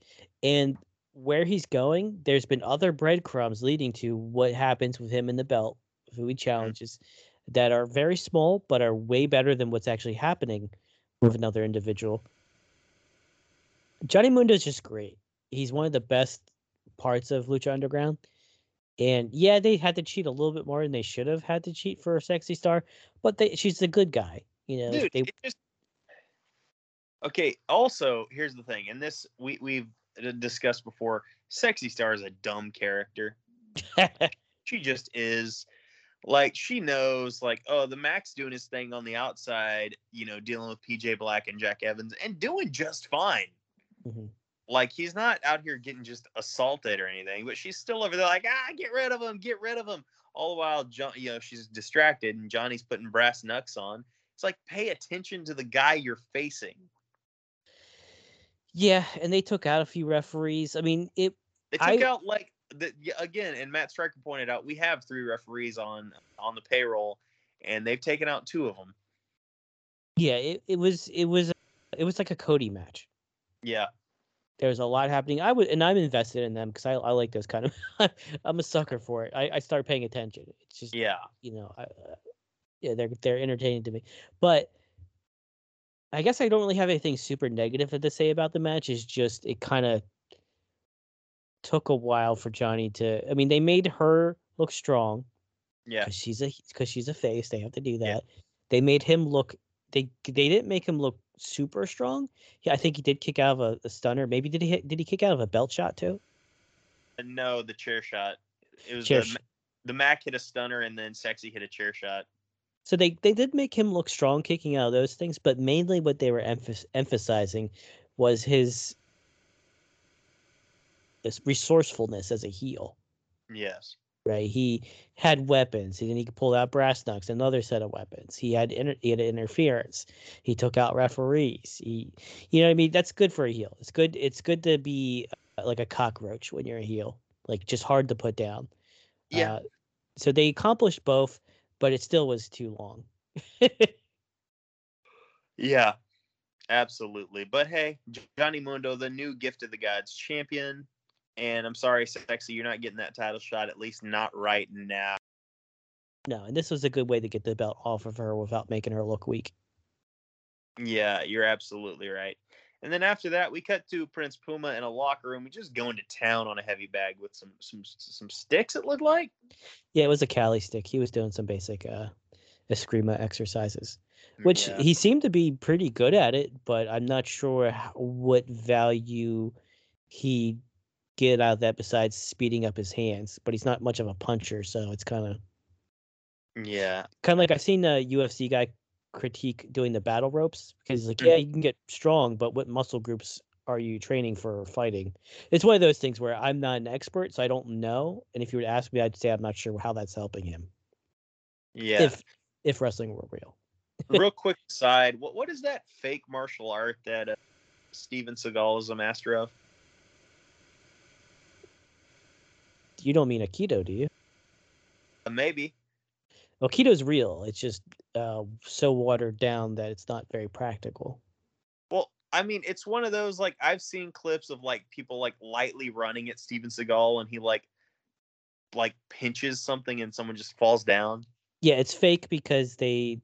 And 0.42 0.76
where 1.12 1.44
he's 1.44 1.66
going, 1.66 2.20
there's 2.25 2.46
been 2.46 2.62
other 2.62 2.92
breadcrumbs 2.92 3.62
leading 3.62 3.92
to 3.94 4.16
what 4.16 4.53
happens 4.53 4.99
with 5.01 5.11
him 5.11 5.29
in 5.29 5.37
the 5.37 5.44
belt, 5.44 5.77
who 6.14 6.27
he 6.27 6.35
mm. 6.35 6.38
challenges, 6.38 6.99
that 7.49 7.73
are 7.73 7.87
very 7.87 8.16
small 8.16 8.64
but 8.68 8.83
are 8.83 8.94
way 8.94 9.27
better 9.27 9.55
than 9.55 9.70
what's 9.70 9.88
actually 9.88 10.14
happening 10.14 10.70
with 11.20 11.35
another 11.35 11.64
individual. 11.64 12.25
Johnny 14.07 14.31
Mundo 14.31 14.55
is 14.55 14.64
just 14.64 14.83
great. 14.83 15.18
He's 15.51 15.73
one 15.73 15.87
of 15.87 15.92
the 15.92 16.01
best 16.01 16.40
parts 16.96 17.31
of 17.31 17.46
Lucha 17.46 17.73
Underground. 17.73 18.18
And 18.99 19.31
yeah, 19.33 19.61
they 19.61 19.77
had 19.77 19.96
to 19.96 20.03
cheat 20.03 20.27
a 20.27 20.31
little 20.31 20.53
bit 20.53 20.66
more 20.66 20.83
than 20.83 20.92
they 20.92 21.03
should 21.03 21.27
have 21.27 21.42
had 21.42 21.64
to 21.64 21.73
cheat 21.73 22.03
for 22.03 22.16
a 22.16 22.23
sexy 22.23 22.55
star, 22.55 22.85
but 23.23 23.38
they, 23.38 23.57
she's 23.57 23.83
a 23.83 23.88
good 23.88 24.11
guy. 24.11 24.42
You 24.66 24.79
know, 24.79 24.92
Dude, 24.92 25.11
they 25.12 25.20
it 25.20 25.35
just 25.44 25.57
Okay, 27.25 27.55
also, 27.68 28.27
here's 28.31 28.55
the 28.55 28.62
thing, 28.62 28.87
and 28.88 29.03
this 29.03 29.27
we 29.38 29.59
we've 29.61 29.88
discussed 30.38 30.85
before. 30.85 31.23
Sexy 31.49 31.88
Star 31.88 32.12
is 32.12 32.23
a 32.23 32.31
dumb 32.31 32.70
character. 32.70 33.37
she 34.64 34.81
just 34.81 35.11
is 35.14 35.66
like 36.27 36.55
she 36.55 36.81
knows 36.81 37.40
like 37.40 37.62
oh 37.68 37.87
the 37.87 37.96
max 37.96 38.35
doing 38.35 38.53
his 38.53 38.66
thing 38.66 38.92
on 38.92 39.05
the 39.05 39.16
outside 39.16 39.96
you 40.12 40.27
know 40.27 40.38
dealing 40.38 40.68
with 40.68 40.79
pj 40.83 41.18
black 41.18 41.49
and 41.49 41.59
jack 41.59 41.83
evans 41.83 42.12
and 42.23 42.38
doing 42.38 42.70
just 42.70 43.09
fine 43.09 43.46
Mhm. 44.07 44.29
like 44.68 44.92
he's 44.92 45.14
not 45.14 45.38
out 45.44 45.62
here 45.62 45.77
getting 45.77 46.05
just 46.05 46.27
assaulted 46.37 47.01
or 47.01 47.07
anything 47.07 47.46
but 47.46 47.57
she's 47.57 47.77
still 47.79 48.03
over 48.03 48.16
there 48.16 48.27
like 48.27 48.44
ah 48.49 48.73
get 48.77 48.92
rid 48.92 49.12
of 49.12 49.23
him 49.23 49.38
get 49.38 49.61
rid 49.61 49.79
of 49.79 49.87
him 49.87 50.05
all 50.35 50.55
the 50.55 50.59
while 50.59 50.85
john 50.85 51.12
you 51.14 51.31
know 51.31 51.38
she's 51.38 51.66
distracted 51.68 52.37
and 52.37 52.51
johnny's 52.51 52.83
putting 52.83 53.09
brass 53.09 53.42
knucks 53.44 53.77
on 53.77 54.05
it's 54.35 54.44
like 54.44 54.57
pay 54.68 54.88
attention 54.90 55.44
to 55.44 55.55
the 55.55 55.64
guy 55.64 55.94
you're 55.94 56.18
facing 56.33 56.75
yeah, 58.72 59.04
and 59.20 59.33
they 59.33 59.42
took 59.42 59.66
out 59.66 59.83
a 59.83 59.87
few 59.87 60.06
referees. 60.06 60.76
I 60.76 60.80
mean, 60.80 61.11
it 61.16 61.35
They 61.70 61.78
took 61.78 61.87
I- 61.88 62.02
out 62.04 62.24
like 62.24 62.52
the 62.74 62.92
again, 63.18 63.54
and 63.56 63.70
Matt 63.72 63.90
Striker 63.90 64.18
pointed 64.22 64.48
out 64.48 64.64
we 64.64 64.76
have 64.76 65.04
three 65.04 65.22
referees 65.22 65.76
on 65.78 66.12
on 66.38 66.54
the 66.54 66.61
payroll, 66.62 67.18
and 67.62 67.87
they've 67.87 68.00
taken 68.00 68.28
out 68.28 68.46
two 68.46 68.68
of 68.68 68.76
them. 68.76 68.94
yeah, 70.16 70.37
it, 70.37 70.62
it 70.68 70.78
was 70.78 71.09
it 71.09 71.24
was 71.24 71.52
it 71.98 72.04
was 72.04 72.18
like 72.18 72.30
a 72.30 72.37
Cody 72.37 72.70
match. 72.70 73.09
Yeah, 73.62 73.87
There 74.59 74.68
was 74.68 74.78
a 74.78 74.87
lot 74.87 75.11
happening. 75.11 75.40
I 75.40 75.52
would 75.52 75.66
and 75.68 75.83
I'm 75.83 75.96
invested 75.96 76.44
in 76.44 76.54
them 76.54 76.68
because 76.70 76.87
I, 76.87 76.92
I 76.92 77.11
like 77.11 77.33
those 77.33 77.46
kind 77.46 77.66
of. 77.66 77.74
I'm 78.44 78.59
a 78.59 78.62
sucker 78.62 78.98
for 78.98 79.24
it. 79.24 79.33
I, 79.35 79.50
I 79.54 79.59
start 79.59 79.87
paying 79.87 80.04
attention. 80.04 80.44
It's 80.68 80.78
just 80.80 80.94
yeah, 80.94 81.16
you 81.42 81.52
know, 81.52 81.74
I, 81.76 81.83
uh, 81.83 82.14
yeah, 82.80 82.94
they're 82.94 83.11
they're 83.20 83.38
entertaining 83.38 83.83
to 83.85 83.90
me. 83.90 84.02
But 84.40 84.70
I 86.12 86.23
guess 86.23 86.40
I 86.40 86.49
don't 86.49 86.61
really 86.61 86.77
have 86.77 86.90
anything 86.90 87.16
super 87.16 87.49
negative 87.49 87.90
to 87.90 88.11
say 88.11 88.31
about 88.31 88.53
the 88.53 88.59
match. 88.59 88.88
It's 88.88 89.05
just 89.05 89.46
it 89.46 89.61
kind 89.61 89.87
of 89.87 90.03
took 91.62 91.88
a 91.88 91.94
while 91.94 92.37
for 92.37 92.51
Johnny 92.51 92.90
to. 92.90 93.29
I 93.31 93.35
mean, 93.35 93.49
they 93.49 93.61
made 93.61 93.87
her 93.87 94.37
look 94.59 94.73
strong 94.73 95.25
yeah, 95.87 96.01
because 96.01 96.14
she's 96.14 96.42
a 96.42 96.53
because 96.68 96.88
she's 96.88 97.09
a 97.09 97.14
face. 97.14 97.49
They 97.49 97.61
have 97.61 97.73
to 97.73 97.81
do 97.81 97.99
that. 97.99 98.07
Yeah. 98.07 98.20
They 98.70 98.81
made 98.81 99.03
him 99.03 99.27
look. 99.27 99.55
They 99.92 100.11
they 100.25 100.49
didn't 100.49 100.68
make 100.68 100.87
him 100.87 100.99
look 100.99 101.18
super 101.38 101.87
strong. 101.87 102.29
Yeah, 102.62 102.73
I 102.73 102.77
think 102.77 102.96
he 102.96 103.03
did 103.03 103.20
kick 103.20 103.38
out 103.38 103.53
of 103.53 103.61
a, 103.61 103.79
a 103.85 103.90
stunner. 103.90 104.27
Maybe 104.27 104.49
did 104.49 104.62
he 104.62 104.68
hit, 104.68 104.88
did 104.88 104.99
he 104.99 105.05
kick 105.05 105.23
out 105.23 105.33
of 105.33 105.40
a 105.40 105.46
belt 105.46 105.73
shot 105.73 105.96
too? 105.96 106.20
Uh, 107.18 107.23
no, 107.25 107.62
the 107.62 107.73
chair 107.73 108.03
shot. 108.03 108.37
It 108.88 108.94
was 108.94 109.07
Chair 109.07 109.20
the, 109.20 109.27
sh- 109.27 109.37
the 109.85 109.92
Mack 109.92 110.25
hit 110.25 110.35
a 110.35 110.38
stunner, 110.38 110.81
and 110.81 110.96
then 110.96 111.14
Sexy 111.14 111.51
hit 111.51 111.62
a 111.62 111.68
chair 111.68 111.92
shot. 111.92 112.25
So 112.85 112.97
they 112.97 113.16
they 113.23 113.33
did 113.33 113.55
make 113.55 113.75
him 113.75 113.93
look 113.93 114.09
strong 114.09 114.43
kicking 114.43 114.77
out 114.77 114.88
of 114.88 114.93
those 114.93 115.14
things, 115.14 115.38
but 115.38 115.59
mainly 115.59 116.01
what 116.01 116.19
they 116.19 116.31
were 116.33 116.43
emph- 116.43 116.85
emphasizing 116.95 117.71
was 118.16 118.43
his 118.43 118.97
this 121.23 121.40
resourcefulness 121.45 122.33
as 122.33 122.45
a 122.45 122.49
heel. 122.49 122.97
Yes, 123.53 123.97
Right, 124.27 124.51
he 124.51 124.83
had 125.14 125.49
weapons. 125.49 125.99
He 125.99 126.07
then 126.07 126.16
he 126.16 126.27
pulled 126.27 126.55
out 126.55 126.71
brass 126.71 127.07
knucks, 127.07 127.31
another 127.31 127.62
set 127.62 127.81
of 127.81 127.90
weapons. 127.93 128.37
He 128.37 128.53
had 128.53 128.71
inter- 128.71 128.97
he 129.01 129.11
had 129.11 129.19
interference. 129.21 130.05
He 130.43 130.55
took 130.55 130.77
out 130.77 130.95
referees. 130.95 131.81
He, 131.83 132.12
you 132.51 132.61
know, 132.61 132.66
what 132.66 132.73
I 132.73 132.75
mean, 132.75 132.90
that's 132.90 133.12
good 133.12 133.33
for 133.33 133.47
a 133.47 133.53
heel. 133.53 133.75
It's 133.81 133.90
good. 133.90 134.14
It's 134.16 134.43
good 134.43 134.62
to 134.64 134.77
be 134.77 135.27
uh, 135.57 135.66
like 135.66 135.81
a 135.81 135.87
cockroach 135.87 136.53
when 136.53 136.66
you're 136.66 136.79
a 136.79 136.83
heel, 136.83 137.19
like 137.49 137.64
just 137.64 137.83
hard 137.83 138.09
to 138.09 138.14
put 138.14 138.37
down. 138.37 138.69
Yeah. 139.31 139.55
Uh, 139.55 139.61
so 140.19 140.33
they 140.33 140.49
accomplished 140.49 141.03
both, 141.07 141.40
but 141.81 141.93
it 141.93 142.03
still 142.03 142.29
was 142.29 142.49
too 142.49 142.77
long. 142.79 143.03
yeah. 145.57 145.95
Absolutely. 146.69 147.43
But 147.43 147.66
hey, 147.66 147.99
Johnny 148.38 148.61
Mundo, 148.61 148.95
the 148.95 149.11
new 149.11 149.35
gift 149.35 149.64
of 149.64 149.73
the 149.73 149.77
gods 149.77 150.14
champion. 150.14 150.87
And 151.37 151.66
I'm 151.66 151.75
sorry, 151.75 152.07
sexy, 152.07 152.53
you're 152.53 152.64
not 152.64 152.81
getting 152.81 152.99
that 152.99 153.16
title 153.16 153.40
shot, 153.40 153.69
at 153.69 153.79
least 153.79 154.05
not 154.05 154.31
right 154.37 154.69
now. 154.73 155.16
No, 156.29 156.45
and 156.45 156.57
this 156.57 156.71
was 156.71 156.85
a 156.85 156.90
good 156.90 157.09
way 157.09 157.19
to 157.19 157.29
get 157.29 157.43
the 157.43 157.57
belt 157.57 157.79
off 157.85 158.07
of 158.07 158.19
her 158.19 158.37
without 158.37 158.71
making 158.71 158.93
her 158.93 159.03
look 159.03 159.27
weak. 159.27 159.53
Yeah, 160.79 161.23
you're 161.23 161.45
absolutely 161.45 162.09
right. 162.09 162.37
And 162.83 162.90
then 162.93 163.03
after 163.03 163.31
that, 163.31 163.53
we 163.53 163.61
cut 163.61 163.87
to 163.90 164.07
Prince 164.07 164.37
Puma 164.37 164.69
in 164.75 164.83
a 164.83 164.88
locker 164.88 165.29
room. 165.29 165.45
We 165.45 165.51
just 165.51 165.75
going 165.75 165.97
to 165.97 166.19
town 166.19 166.49
on 166.49 166.59
a 166.59 166.62
heavy 166.62 166.87
bag 166.87 167.16
with 167.21 167.35
some 167.35 167.53
some 167.61 167.83
some 167.85 168.31
sticks. 168.31 168.75
It 168.75 168.87
looked 168.87 169.03
like. 169.03 169.31
Yeah, 169.93 170.05
it 170.05 170.09
was 170.09 170.23
a 170.23 170.27
Kali 170.27 170.61
stick. 170.61 170.87
He 170.87 170.99
was 170.99 171.11
doing 171.11 171.31
some 171.31 171.45
basic 171.45 171.85
uh, 171.87 172.07
Eskrima 172.71 173.21
exercises, 173.21 173.99
which 174.45 174.69
Yeah. 174.69 174.79
he 174.79 174.95
seemed 174.95 175.23
to 175.23 175.31
be 175.31 175.53
pretty 175.53 175.90
good 175.90 176.14
at 176.14 176.35
it. 176.35 176.53
But 176.64 176.88
I'm 176.88 177.05
not 177.05 177.27
sure 177.27 177.71
what 177.95 178.47
value 178.49 179.53
he 180.09 180.57
get 181.16 181.40
out 181.40 181.53
of 181.55 181.61
that 181.61 181.77
besides 181.77 182.16
speeding 182.16 182.64
up 182.64 182.79
his 182.79 182.93
hands. 182.93 183.38
But 183.45 183.53
he's 183.53 183.66
not 183.66 183.83
much 183.83 184.01
of 184.01 184.07
a 184.07 184.14
puncher, 184.14 184.62
so 184.62 184.90
it's 184.90 185.05
kind 185.05 185.27
of 185.27 186.64
Yeah. 186.64 187.07
kind 187.23 187.35
of 187.35 187.40
like 187.40 187.51
I've 187.51 187.61
seen 187.61 187.85
a 187.85 188.03
UFC 188.05 188.49
guy 188.49 188.69
critique 189.12 189.66
doing 189.73 189.92
the 189.92 190.01
battle 190.01 190.31
ropes 190.31 190.75
because 190.79 191.01
he's 191.01 191.09
like, 191.09 191.20
yeah, 191.20 191.37
you 191.37 191.51
can 191.51 191.61
get 191.61 191.77
strong, 191.88 192.37
but 192.37 192.55
what 192.55 192.68
muscle 192.68 193.01
groups 193.01 193.40
are 193.66 193.79
you 193.79 193.99
training 193.99 194.37
for 194.37 194.64
fighting? 194.64 195.12
It's 195.51 195.64
one 195.64 195.75
of 195.75 195.81
those 195.81 195.99
things 195.99 196.20
where 196.20 196.35
I'm 196.35 196.61
not 196.61 196.77
an 196.77 196.88
expert, 196.88 197.35
so 197.35 197.42
I 197.42 197.49
don't 197.49 197.68
know. 197.68 198.25
And 198.35 198.42
if 198.42 198.53
you 198.53 198.59
were 198.59 198.62
to 198.62 198.68
ask 198.68 198.92
me, 198.92 199.01
I'd 199.01 199.16
say 199.16 199.31
I'm 199.31 199.42
not 199.42 199.57
sure 199.57 199.79
how 199.79 199.92
that's 199.92 200.14
helping 200.14 200.44
him. 200.44 200.66
Yeah. 201.75 202.03
If 202.03 202.23
if 202.64 202.81
wrestling 202.81 203.14
were 203.14 203.27
real, 203.31 203.57
Real 204.09 204.31
quick 204.31 204.57
aside, 204.68 205.20
what 205.20 205.35
what 205.35 205.49
is 205.49 205.62
that 205.62 205.83
fake 206.01 206.25
martial 206.29 206.70
art 206.70 206.96
that 207.05 207.29
uh, 207.29 207.35
Steven 207.92 208.35
Seagal 208.35 208.81
is 208.81 208.88
a 208.90 208.94
master 208.94 209.35
of? 209.35 209.51
you 213.03 213.14
don't 213.14 213.29
mean 213.29 213.40
Aikido, 213.40 213.83
do 213.83 213.94
you? 213.94 214.09
Uh, 215.25 215.31
maybe. 215.31 215.73
Well, 216.61 216.68
Aikido's 216.68 217.03
real. 217.03 217.44
It's 217.44 217.59
just 217.59 217.83
uh, 218.14 218.44
so 218.62 218.92
watered 218.92 219.38
down 219.38 219.77
that 219.77 219.90
it's 219.90 220.09
not 220.09 220.27
very 220.31 220.49
practical. 220.49 221.23
Well, 221.90 222.11
I 222.33 222.42
mean, 222.42 222.62
it's 222.64 222.87
one 222.87 223.05
of 223.05 223.12
those 223.12 223.38
like 223.38 223.57
I've 223.61 223.83
seen 223.83 224.12
clips 224.12 224.51
of 224.51 224.62
like 224.62 224.88
people 224.90 225.20
like 225.20 225.35
lightly 225.40 225.90
running 225.90 226.31
at 226.31 226.38
Steven 226.38 226.70
Seagal 226.70 227.20
and 227.20 227.29
he 227.31 227.38
like 227.38 227.68
like 228.75 228.94
pinches 229.09 229.61
something 229.61 230.01
and 230.01 230.14
someone 230.14 230.37
just 230.37 230.57
falls 230.57 230.85
down. 230.85 231.27
Yeah, 231.61 231.75
it's 231.75 231.94
fake 231.94 232.29
because 232.29 232.77
they. 232.77 233.20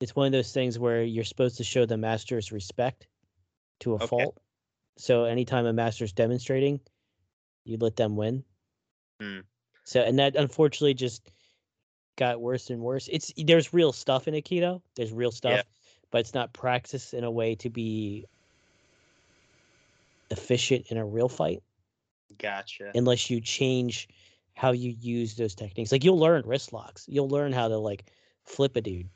It's 0.00 0.14
one 0.14 0.26
of 0.26 0.32
those 0.32 0.52
things 0.52 0.78
where 0.78 1.02
you're 1.02 1.24
supposed 1.24 1.56
to 1.56 1.64
show 1.64 1.86
the 1.86 1.96
master's 1.96 2.52
respect 2.52 3.08
to 3.80 3.94
a 3.94 4.00
Okay. 4.00 4.08
fault. 4.08 4.38
So 4.98 5.24
anytime 5.24 5.66
a 5.66 5.72
master's 5.72 6.12
demonstrating, 6.12 6.80
you 7.64 7.78
let 7.78 7.96
them 7.96 8.16
win. 8.16 8.44
Hmm. 9.20 9.40
So 9.84 10.00
and 10.02 10.18
that 10.18 10.36
unfortunately 10.36 10.94
just 10.94 11.30
got 12.16 12.40
worse 12.40 12.70
and 12.70 12.80
worse. 12.80 13.08
It's 13.10 13.32
there's 13.36 13.72
real 13.74 13.92
stuff 13.92 14.28
in 14.28 14.34
Aikido. 14.34 14.80
There's 14.96 15.12
real 15.12 15.30
stuff, 15.30 15.52
Yeah. 15.52 15.62
but 16.10 16.18
it's 16.18 16.34
not 16.34 16.52
practiced 16.52 17.14
in 17.14 17.24
a 17.24 17.30
way 17.30 17.54
to 17.56 17.70
be 17.70 18.26
efficient 20.30 20.86
in 20.88 20.96
a 20.96 21.04
real 21.04 21.28
fight 21.28 21.62
Gotcha. 22.38 22.90
unless 22.94 23.30
you 23.30 23.40
change 23.40 24.08
how 24.54 24.72
you 24.72 24.94
use 25.00 25.34
those 25.34 25.54
techniques. 25.54 25.92
Like 25.92 26.04
you'll 26.04 26.18
learn 26.18 26.42
wrist 26.46 26.72
locks. 26.72 27.04
You'll 27.08 27.28
learn 27.28 27.52
how 27.52 27.68
to 27.68 27.76
like 27.76 28.04
flip 28.44 28.76
a 28.76 28.80
dude. 28.80 29.08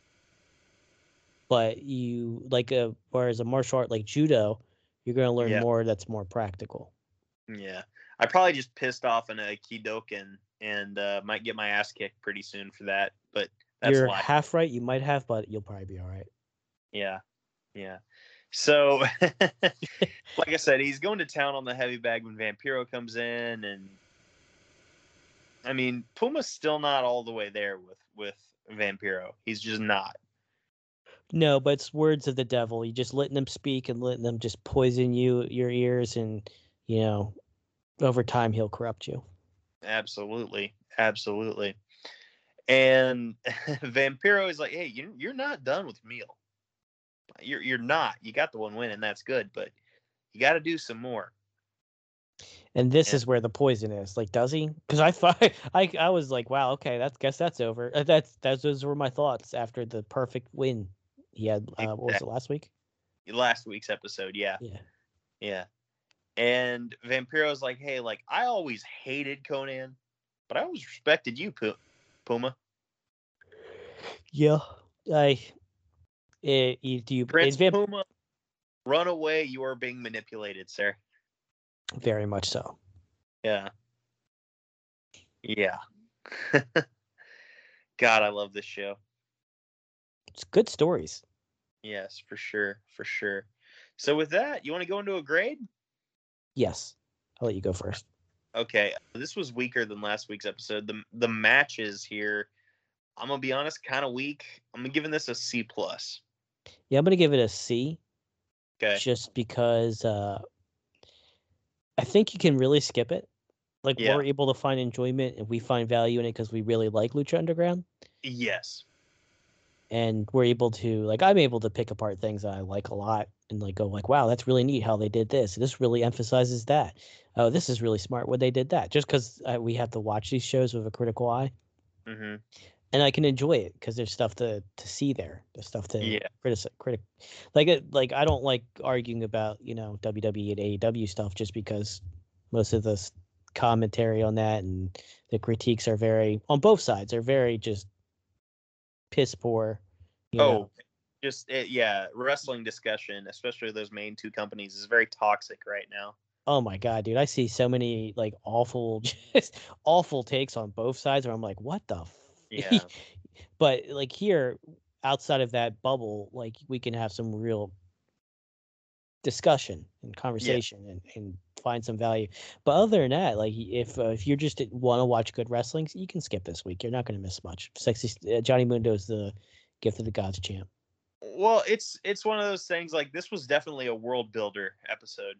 But 1.49 1.83
you 1.83 2.43
like 2.51 2.73
uh, 2.73 2.91
a 2.91 2.95
whereas 3.11 3.41
a 3.41 3.45
martial 3.45 3.79
art 3.79 3.91
like 3.91 4.05
judo, 4.05 4.61
you're 5.05 5.15
gonna 5.15 5.33
learn 5.33 5.51
Yeah. 5.51 5.61
more 5.61 5.85
that's 5.85 6.09
more 6.09 6.25
practical. 6.25 6.93
Yeah. 7.49 7.83
I 8.19 8.27
probably 8.27 8.53
just 8.53 8.75
pissed 8.75 9.05
off 9.05 9.29
an 9.31 9.39
Aikidoken 9.39 10.37
and 10.61 10.99
uh, 10.99 11.21
might 11.25 11.45
get 11.45 11.57
my 11.57 11.69
ass 11.69 11.93
kicked 11.93 12.21
pretty 12.21 12.43
soon 12.43 12.71
for 12.71 12.85
that. 12.85 13.13
But 13.33 13.49
that's 13.81 13.93
you're 13.93 14.09
life. 14.09 14.25
half 14.25 14.55
right, 14.55 14.69
you 14.69 14.81
might 14.81 15.03
have, 15.03 15.27
but 15.27 15.49
you'll 15.49 15.63
probably 15.63 15.87
be 15.87 15.99
all 15.99 16.09
right. 16.09 16.27
Yeah. 16.93 17.19
Yeah. 17.75 17.99
So, 18.51 19.05
like 19.63 20.49
I 20.49 20.57
said, 20.57 20.81
he's 20.81 20.99
going 20.99 21.19
to 21.19 21.27
town 21.27 21.55
on 21.55 21.65
the 21.65 21.75
heavy 21.75 21.99
bag 21.99 22.25
when 22.25 22.37
Vampiro 22.37 22.91
comes 22.91 23.17
in, 23.17 23.65
and 23.65 23.89
I 25.65 25.75
mean, 25.75 26.05
Puma's 26.15 26.47
still 26.47 26.79
not 26.79 27.05
all 27.05 27.25
the 27.25 27.33
way 27.33 27.51
there 27.51 27.77
with 27.77 27.99
with 28.17 28.37
Vampiro. 28.73 29.33
He's 29.45 29.61
just 29.61 29.81
not. 29.81 30.17
No, 31.31 31.61
but 31.61 31.75
it's 31.75 31.93
words 31.93 32.27
of 32.27 32.37
the 32.37 32.45
devil. 32.45 32.85
You 32.85 32.93
just 32.93 33.13
letting 33.13 33.35
them 33.35 33.47
speak 33.47 33.91
and 33.91 34.01
letting 34.01 34.25
them 34.25 34.39
just 34.39 34.65
poison 34.65 35.13
you 35.13 35.47
your 35.51 35.71
ears 35.71 36.17
and 36.17 36.49
you 36.87 37.01
know, 37.01 37.35
over 38.01 38.25
time 38.25 38.53
he'll 38.53 38.71
corrupt 38.71 39.07
you. 39.07 39.23
Absolutely, 39.83 40.75
absolutely. 40.99 41.77
And 42.69 43.35
Vampiro 43.83 44.49
is 44.51 44.59
like, 44.59 44.73
"Hey, 44.73 44.87
you 44.87 45.15
you're 45.17 45.33
not 45.35 45.65
done 45.65 45.87
with 45.87 46.01
Mil. 46.05 46.37
You're 47.41 47.63
you're 47.63 47.79
not. 47.79 48.17
You 48.21 48.33
got 48.33 48.53
the 48.53 48.59
one 48.59 48.75
win, 48.75 48.91
and 48.91 49.03
that's 49.03 49.23
good, 49.23 49.51
but 49.55 49.71
you 50.33 50.41
got 50.41 50.55
to 50.55 50.61
do 50.61 50.79
some 50.79 50.99
more." 50.99 51.33
And 52.75 52.93
this 52.93 53.09
Yeah. 53.09 53.17
is 53.17 53.27
where 53.27 53.41
the 53.41 53.49
poison 53.49 53.91
is. 53.93 54.17
Like, 54.17 54.31
does 54.31 54.53
he? 54.53 54.69
Because 54.69 55.01
I 55.01 55.11
thought 55.11 55.41
I 55.75 55.91
I 55.99 56.11
was 56.11 56.31
like, 56.31 56.51
wow, 56.51 56.73
okay, 56.73 56.99
that's 56.99 57.17
guess 57.17 57.39
that's 57.39 57.61
over. 57.61 57.91
Uh, 57.95 58.03
That's 58.03 58.37
that's 58.43 58.63
those 58.63 58.85
were 58.85 58.95
my 58.95 59.11
thoughts 59.11 59.55
after 59.55 59.85
the 59.85 60.03
perfect 60.03 60.49
win 60.53 60.89
he 61.33 61.47
had. 61.47 61.69
Uh, 61.79 61.95
what 61.95 62.13
was 62.13 62.21
it 62.21 62.27
last 62.29 62.49
week? 62.49 62.71
Last 63.29 63.67
week's 63.67 63.91
episode, 63.91 64.37
yeah. 64.37 64.57
Yeah. 64.61 64.79
Yeah. 65.41 65.65
And 66.39 66.95
Vampiro's 67.05 67.61
like, 67.61 67.79
hey, 67.79 67.99
like 67.99 68.21
I 68.29 68.45
always 68.45 68.85
hated 68.85 69.43
Konnan, 69.43 69.95
but 70.47 70.57
I 70.57 70.63
always 70.63 70.87
respected 70.87 71.37
you, 71.37 71.51
Pu- 71.51 71.75
Puma. 72.25 72.55
Yeah. 74.31 74.61
I. 75.13 75.41
eh, 76.45 76.77
you- 76.81 77.01
do 77.01 77.17
you? 77.17 77.27
Prince 77.27 77.57
Vamp- 77.57 77.75
Puma, 77.75 78.05
run 78.87 79.09
away. 79.09 79.43
You 79.43 79.65
are 79.65 79.75
being 79.75 80.01
manipulated, 80.01 80.71
sir. 80.71 80.95
very 82.01 82.25
much 82.27 82.49
so. 82.49 82.79
Yeah. 83.43 83.71
Yeah. 85.43 85.79
God, 87.99 88.23
I 88.23 88.29
love 88.29 88.53
this 88.53 88.65
show. 88.65 88.97
It's 90.29 90.45
good 90.45 90.69
stories. 90.69 91.25
Yes, 91.83 92.23
for 92.29 92.37
sure. 92.37 92.79
For 92.95 93.05
sure. 93.05 93.47
So 93.97 94.15
with 94.15 94.31
that, 94.31 94.65
you 94.65 94.71
want 94.71 94.83
to 94.83 94.89
go 94.89 95.01
into 95.01 95.17
a 95.17 95.23
grade? 95.23 95.59
Yes. 96.59 96.97
I'll 97.41 97.47
let 97.47 97.55
you 97.55 97.61
go 97.61 97.73
first. 97.73 98.05
Okay. 98.57 98.93
This 99.15 99.37
was 99.37 99.53
weaker 99.53 99.85
than 99.85 100.01
last 100.01 100.29
week's 100.29 100.45
episode. 100.45 100.89
The 100.89 101.03
the 101.13 101.29
matches 101.29 102.03
here, 102.03 102.49
I'm 103.17 103.29
gonna 103.29 103.39
be 103.39 103.53
honest, 103.53 103.85
kind 103.85 104.05
of 104.05 104.13
weak. 104.13 104.45
I'm 104.75 104.83
giving 104.85 105.13
this 105.13 105.29
a 105.29 105.37
C 105.37 105.63
plus. 105.63 106.21
Yeah, 106.89 106.99
I'm 106.99 107.05
gonna 107.05 107.15
give 107.15 107.33
it 107.33 107.39
a 107.39 107.49
C. 107.49 108.01
Okay. 108.83 108.97
just 108.99 109.35
because 109.35 110.05
uh, 110.05 110.39
I 111.97 112.05
think 112.05 112.33
you 112.33 112.39
can 112.39 112.57
really 112.57 112.81
skip 112.81 113.13
it. 113.13 113.29
Like 113.85 114.01
Yeah. 114.01 114.17
we're 114.17 114.25
able 114.25 114.53
to 114.53 114.59
find 114.59 114.81
enjoyment 114.81 115.37
and 115.37 115.49
we 115.49 115.61
find 115.61 115.89
value 115.89 116.19
in 116.19 116.27
it 116.27 116.31
because 116.31 116.51
we 116.53 116.63
really 116.63 116.89
like 116.89 117.13
Lucha 117.13 117.39
Underground, 117.39 117.85
Yes. 118.23 118.85
and 119.91 120.29
we're 120.33 120.45
able 120.45 120.71
to 120.73 121.03
like 121.05 121.23
I'm 121.23 121.39
able 121.39 121.61
to 121.61 121.71
pick 121.71 121.91
apart 121.93 122.21
things 122.21 122.43
that 122.43 122.55
I 122.55 122.61
like 122.61 122.89
a 122.89 122.95
lot 122.95 123.29
and 123.51 123.61
like 123.61 123.75
go 123.75 123.87
like, 123.87 124.09
wow, 124.09 124.27
that's 124.27 124.47
really 124.47 124.65
neat 124.65 124.81
how 124.83 124.97
they 124.97 125.09
did 125.09 125.29
this. 125.29 125.55
This 125.57 125.81
really 125.81 126.03
emphasizes 126.03 126.67
that. 126.67 126.97
Oh, 127.37 127.51
this 127.51 127.69
is 127.69 127.83
really 127.83 127.99
smart 127.99 128.29
when 128.29 128.41
they 128.41 128.51
did 128.51 128.71
that. 128.71 128.91
Just 128.91 129.07
because 129.07 129.41
uh, 129.47 129.61
we 129.61 129.75
have 129.75 129.91
to 129.93 130.01
watch 130.01 130.31
these 130.31 130.45
shows 130.45 130.75
with 130.75 130.87
a 130.87 130.91
critical 130.91 131.29
eye, 131.29 131.53
hmm 132.07 132.37
and 132.93 133.03
I 133.03 133.11
can 133.11 133.25
enjoy 133.25 133.53
it 133.59 133.75
because 133.75 133.97
there's 133.97 134.13
stuff 134.13 134.35
to 134.37 134.63
to 134.77 134.89
see 134.89 135.13
there. 135.13 135.45
There's 135.55 135.67
stuff 135.67 135.89
to 135.89 135.99
Yeah. 136.05 136.29
critic 136.43 136.59
critic 136.79 137.01
like 137.55 137.69
it 137.69 137.93
like 137.93 138.13
I 138.13 138.25
don't 138.25 138.43
like 138.43 138.65
arguing 138.85 139.25
about 139.25 139.59
you 139.61 139.75
know 139.75 139.99
WWE 140.03 140.53
and 140.53 140.61
AEW 140.61 141.07
stuff 141.09 141.35
just 141.35 141.53
because 141.55 142.01
most 142.53 142.73
of 142.73 142.83
the 142.83 143.11
commentary 143.55 144.23
on 144.23 144.37
that 144.37 144.63
and 144.63 144.97
the 145.31 145.39
critiques 145.39 145.89
are 145.89 145.97
very 145.97 146.41
on 146.49 146.61
both 146.61 146.81
sides 146.81 147.13
are 147.13 147.23
very 147.23 147.59
just 147.59 147.87
piss 149.11 149.35
poor. 149.35 149.81
you 150.33 150.41
Oh, 150.41 150.45
know. 150.45 150.71
Just 151.23 151.51
it, 151.51 151.69
yeah, 151.69 152.07
wrestling 152.15 152.65
discussion, 152.65 153.27
especially 153.29 153.71
those 153.71 153.93
main 153.93 154.17
two 154.17 154.31
companies, 154.31 154.77
is 154.77 154.87
very 154.87 155.07
toxic 155.07 155.61
right 155.67 155.87
now. 155.91 156.15
oh 156.47 156.61
my 156.61 156.77
god, 156.77 157.05
dude! 157.05 157.17
I 157.17 157.25
see 157.25 157.49
so 157.49 157.69
many 157.69 158.15
like 158.17 158.35
awful, 158.45 159.03
just 159.35 159.59
awful 159.85 160.23
takes 160.23 160.57
on 160.57 160.71
both 160.71 160.97
sides 160.97 161.27
where 161.27 161.35
I'm 161.35 161.43
like, 161.43 161.61
what 161.61 161.87
the. 161.87 162.01
F-? 162.01 162.15
Yeah. 162.51 162.79
but 163.59 163.85
like 163.89 164.13
here, 164.13 164.59
outside 165.05 165.41
of 165.41 165.53
that 165.53 165.83
bubble, 165.83 166.31
like 166.33 166.57
we 166.69 166.79
can 166.79 166.95
have 166.95 167.13
some 167.13 167.35
real 167.35 167.73
discussion 169.25 169.85
and 170.03 170.17
conversation 170.17 170.87
and, 170.89 171.01
and 171.17 171.35
find 171.63 171.85
some 171.85 171.99
value. 171.99 172.29
But 172.65 172.73
other 172.73 173.03
than 173.03 173.11
that, 173.11 173.37
like 173.37 173.53
if 173.57 173.99
uh, 173.99 174.09
if 174.09 174.27
you're 174.27 174.37
just 174.37 174.63
want 174.71 175.01
to 175.01 175.05
watch 175.05 175.33
good 175.33 175.51
wrestling, 175.51 175.89
you 175.95 176.07
can 176.07 176.21
skip 176.21 176.45
this 176.45 176.65
week. 176.65 176.83
You're 176.83 176.93
not 176.93 177.05
going 177.05 177.19
to 177.19 177.23
miss 177.23 177.43
much. 177.45 177.71
Sexy 177.77 178.11
uh, 178.33 178.41
Johnny 178.41 178.65
Mundo 178.65 178.93
is 178.93 179.07
the 179.07 179.33
gift 179.81 179.99
of 179.99 180.05
the 180.05 180.11
gods 180.11 180.41
champ. 180.41 180.69
Well, 181.39 181.63
it's 181.69 182.01
it's 182.03 182.25
one 182.25 182.41
of 182.41 182.47
those 182.47 182.67
things 182.67 182.93
like 182.93 183.13
this 183.13 183.31
was 183.31 183.47
definitely 183.47 183.87
a 183.87 183.95
world 183.95 184.33
builder 184.33 184.75
episode. 184.89 185.37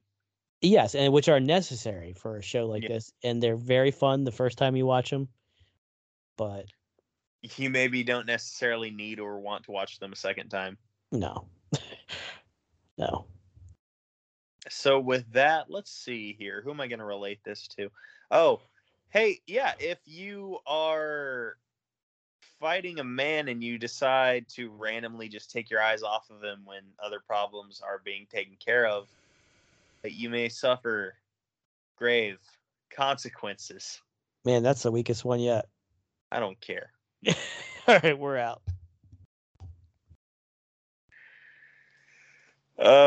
Yes, 0.61 0.95
and 0.95 1.13
which 1.13 1.29
are 1.29 1.41
necessary 1.41 2.13
for 2.13 2.37
a 2.37 2.43
show 2.43 2.67
like 2.67 2.85
Yeah. 2.85 2.91
this, 2.91 3.13
and 3.25 3.43
they're 3.43 3.57
very 3.57 3.91
fun 3.91 4.23
the 4.23 4.31
first 4.31 4.59
time 4.59 4.77
you 4.77 4.87
watch 4.87 5.11
them. 5.11 5.29
But 6.37 6.67
You 7.57 7.69
maybe 7.69 8.05
don't 8.05 8.27
necessarily 8.27 8.93
need 8.93 9.19
or 9.19 9.41
want 9.41 9.65
to 9.65 9.73
watch 9.73 9.99
them 9.99 10.13
a 10.13 10.17
second 10.17 10.51
time. 10.51 10.79
no, 11.11 11.49
no. 12.99 13.27
So 14.69 15.01
with 15.01 15.33
that, 15.33 15.69
let's 15.69 15.91
see 15.91 16.33
here. 16.39 16.63
Who 16.63 16.71
am 16.71 16.81
I 16.81 16.87
going 16.87 16.99
to 17.01 17.05
relate 17.05 17.43
this 17.43 17.67
to? 17.77 17.91
Oh, 18.31 18.61
hey, 19.11 19.41
yeah, 19.49 19.73
if 19.81 19.99
you 20.05 20.59
are 20.65 21.57
fighting 22.61 22.99
a 22.99 23.05
man 23.05 23.49
and 23.49 23.63
you 23.63 23.79
decide 23.79 24.49
to 24.49 24.71
randomly 24.71 25.29
just 25.29 25.51
take 25.51 25.71
your 25.71 25.83
eyes 25.83 26.03
off 26.03 26.29
of 26.31 26.43
him 26.43 26.61
when 26.65 26.83
other 27.03 27.21
problems 27.27 27.81
are 27.85 28.01
being 28.05 28.27
taken 28.31 28.55
care 28.65 28.87
of, 28.87 29.09
that 30.03 30.13
you 30.13 30.29
may 30.29 30.49
suffer 30.49 31.15
grave 31.97 32.39
consequences. 32.91 34.01
Man, 34.45 34.63
that's 34.63 34.83
the 34.83 34.91
weakest 34.91 35.25
one 35.25 35.41
yet. 35.41 35.67
I 36.31 36.41
don't 36.41 36.61
care. 36.61 36.93
All 37.29 37.99
right, 38.03 38.19
we're 38.19 38.37
out. 38.37 38.63
Uh, 42.79 43.07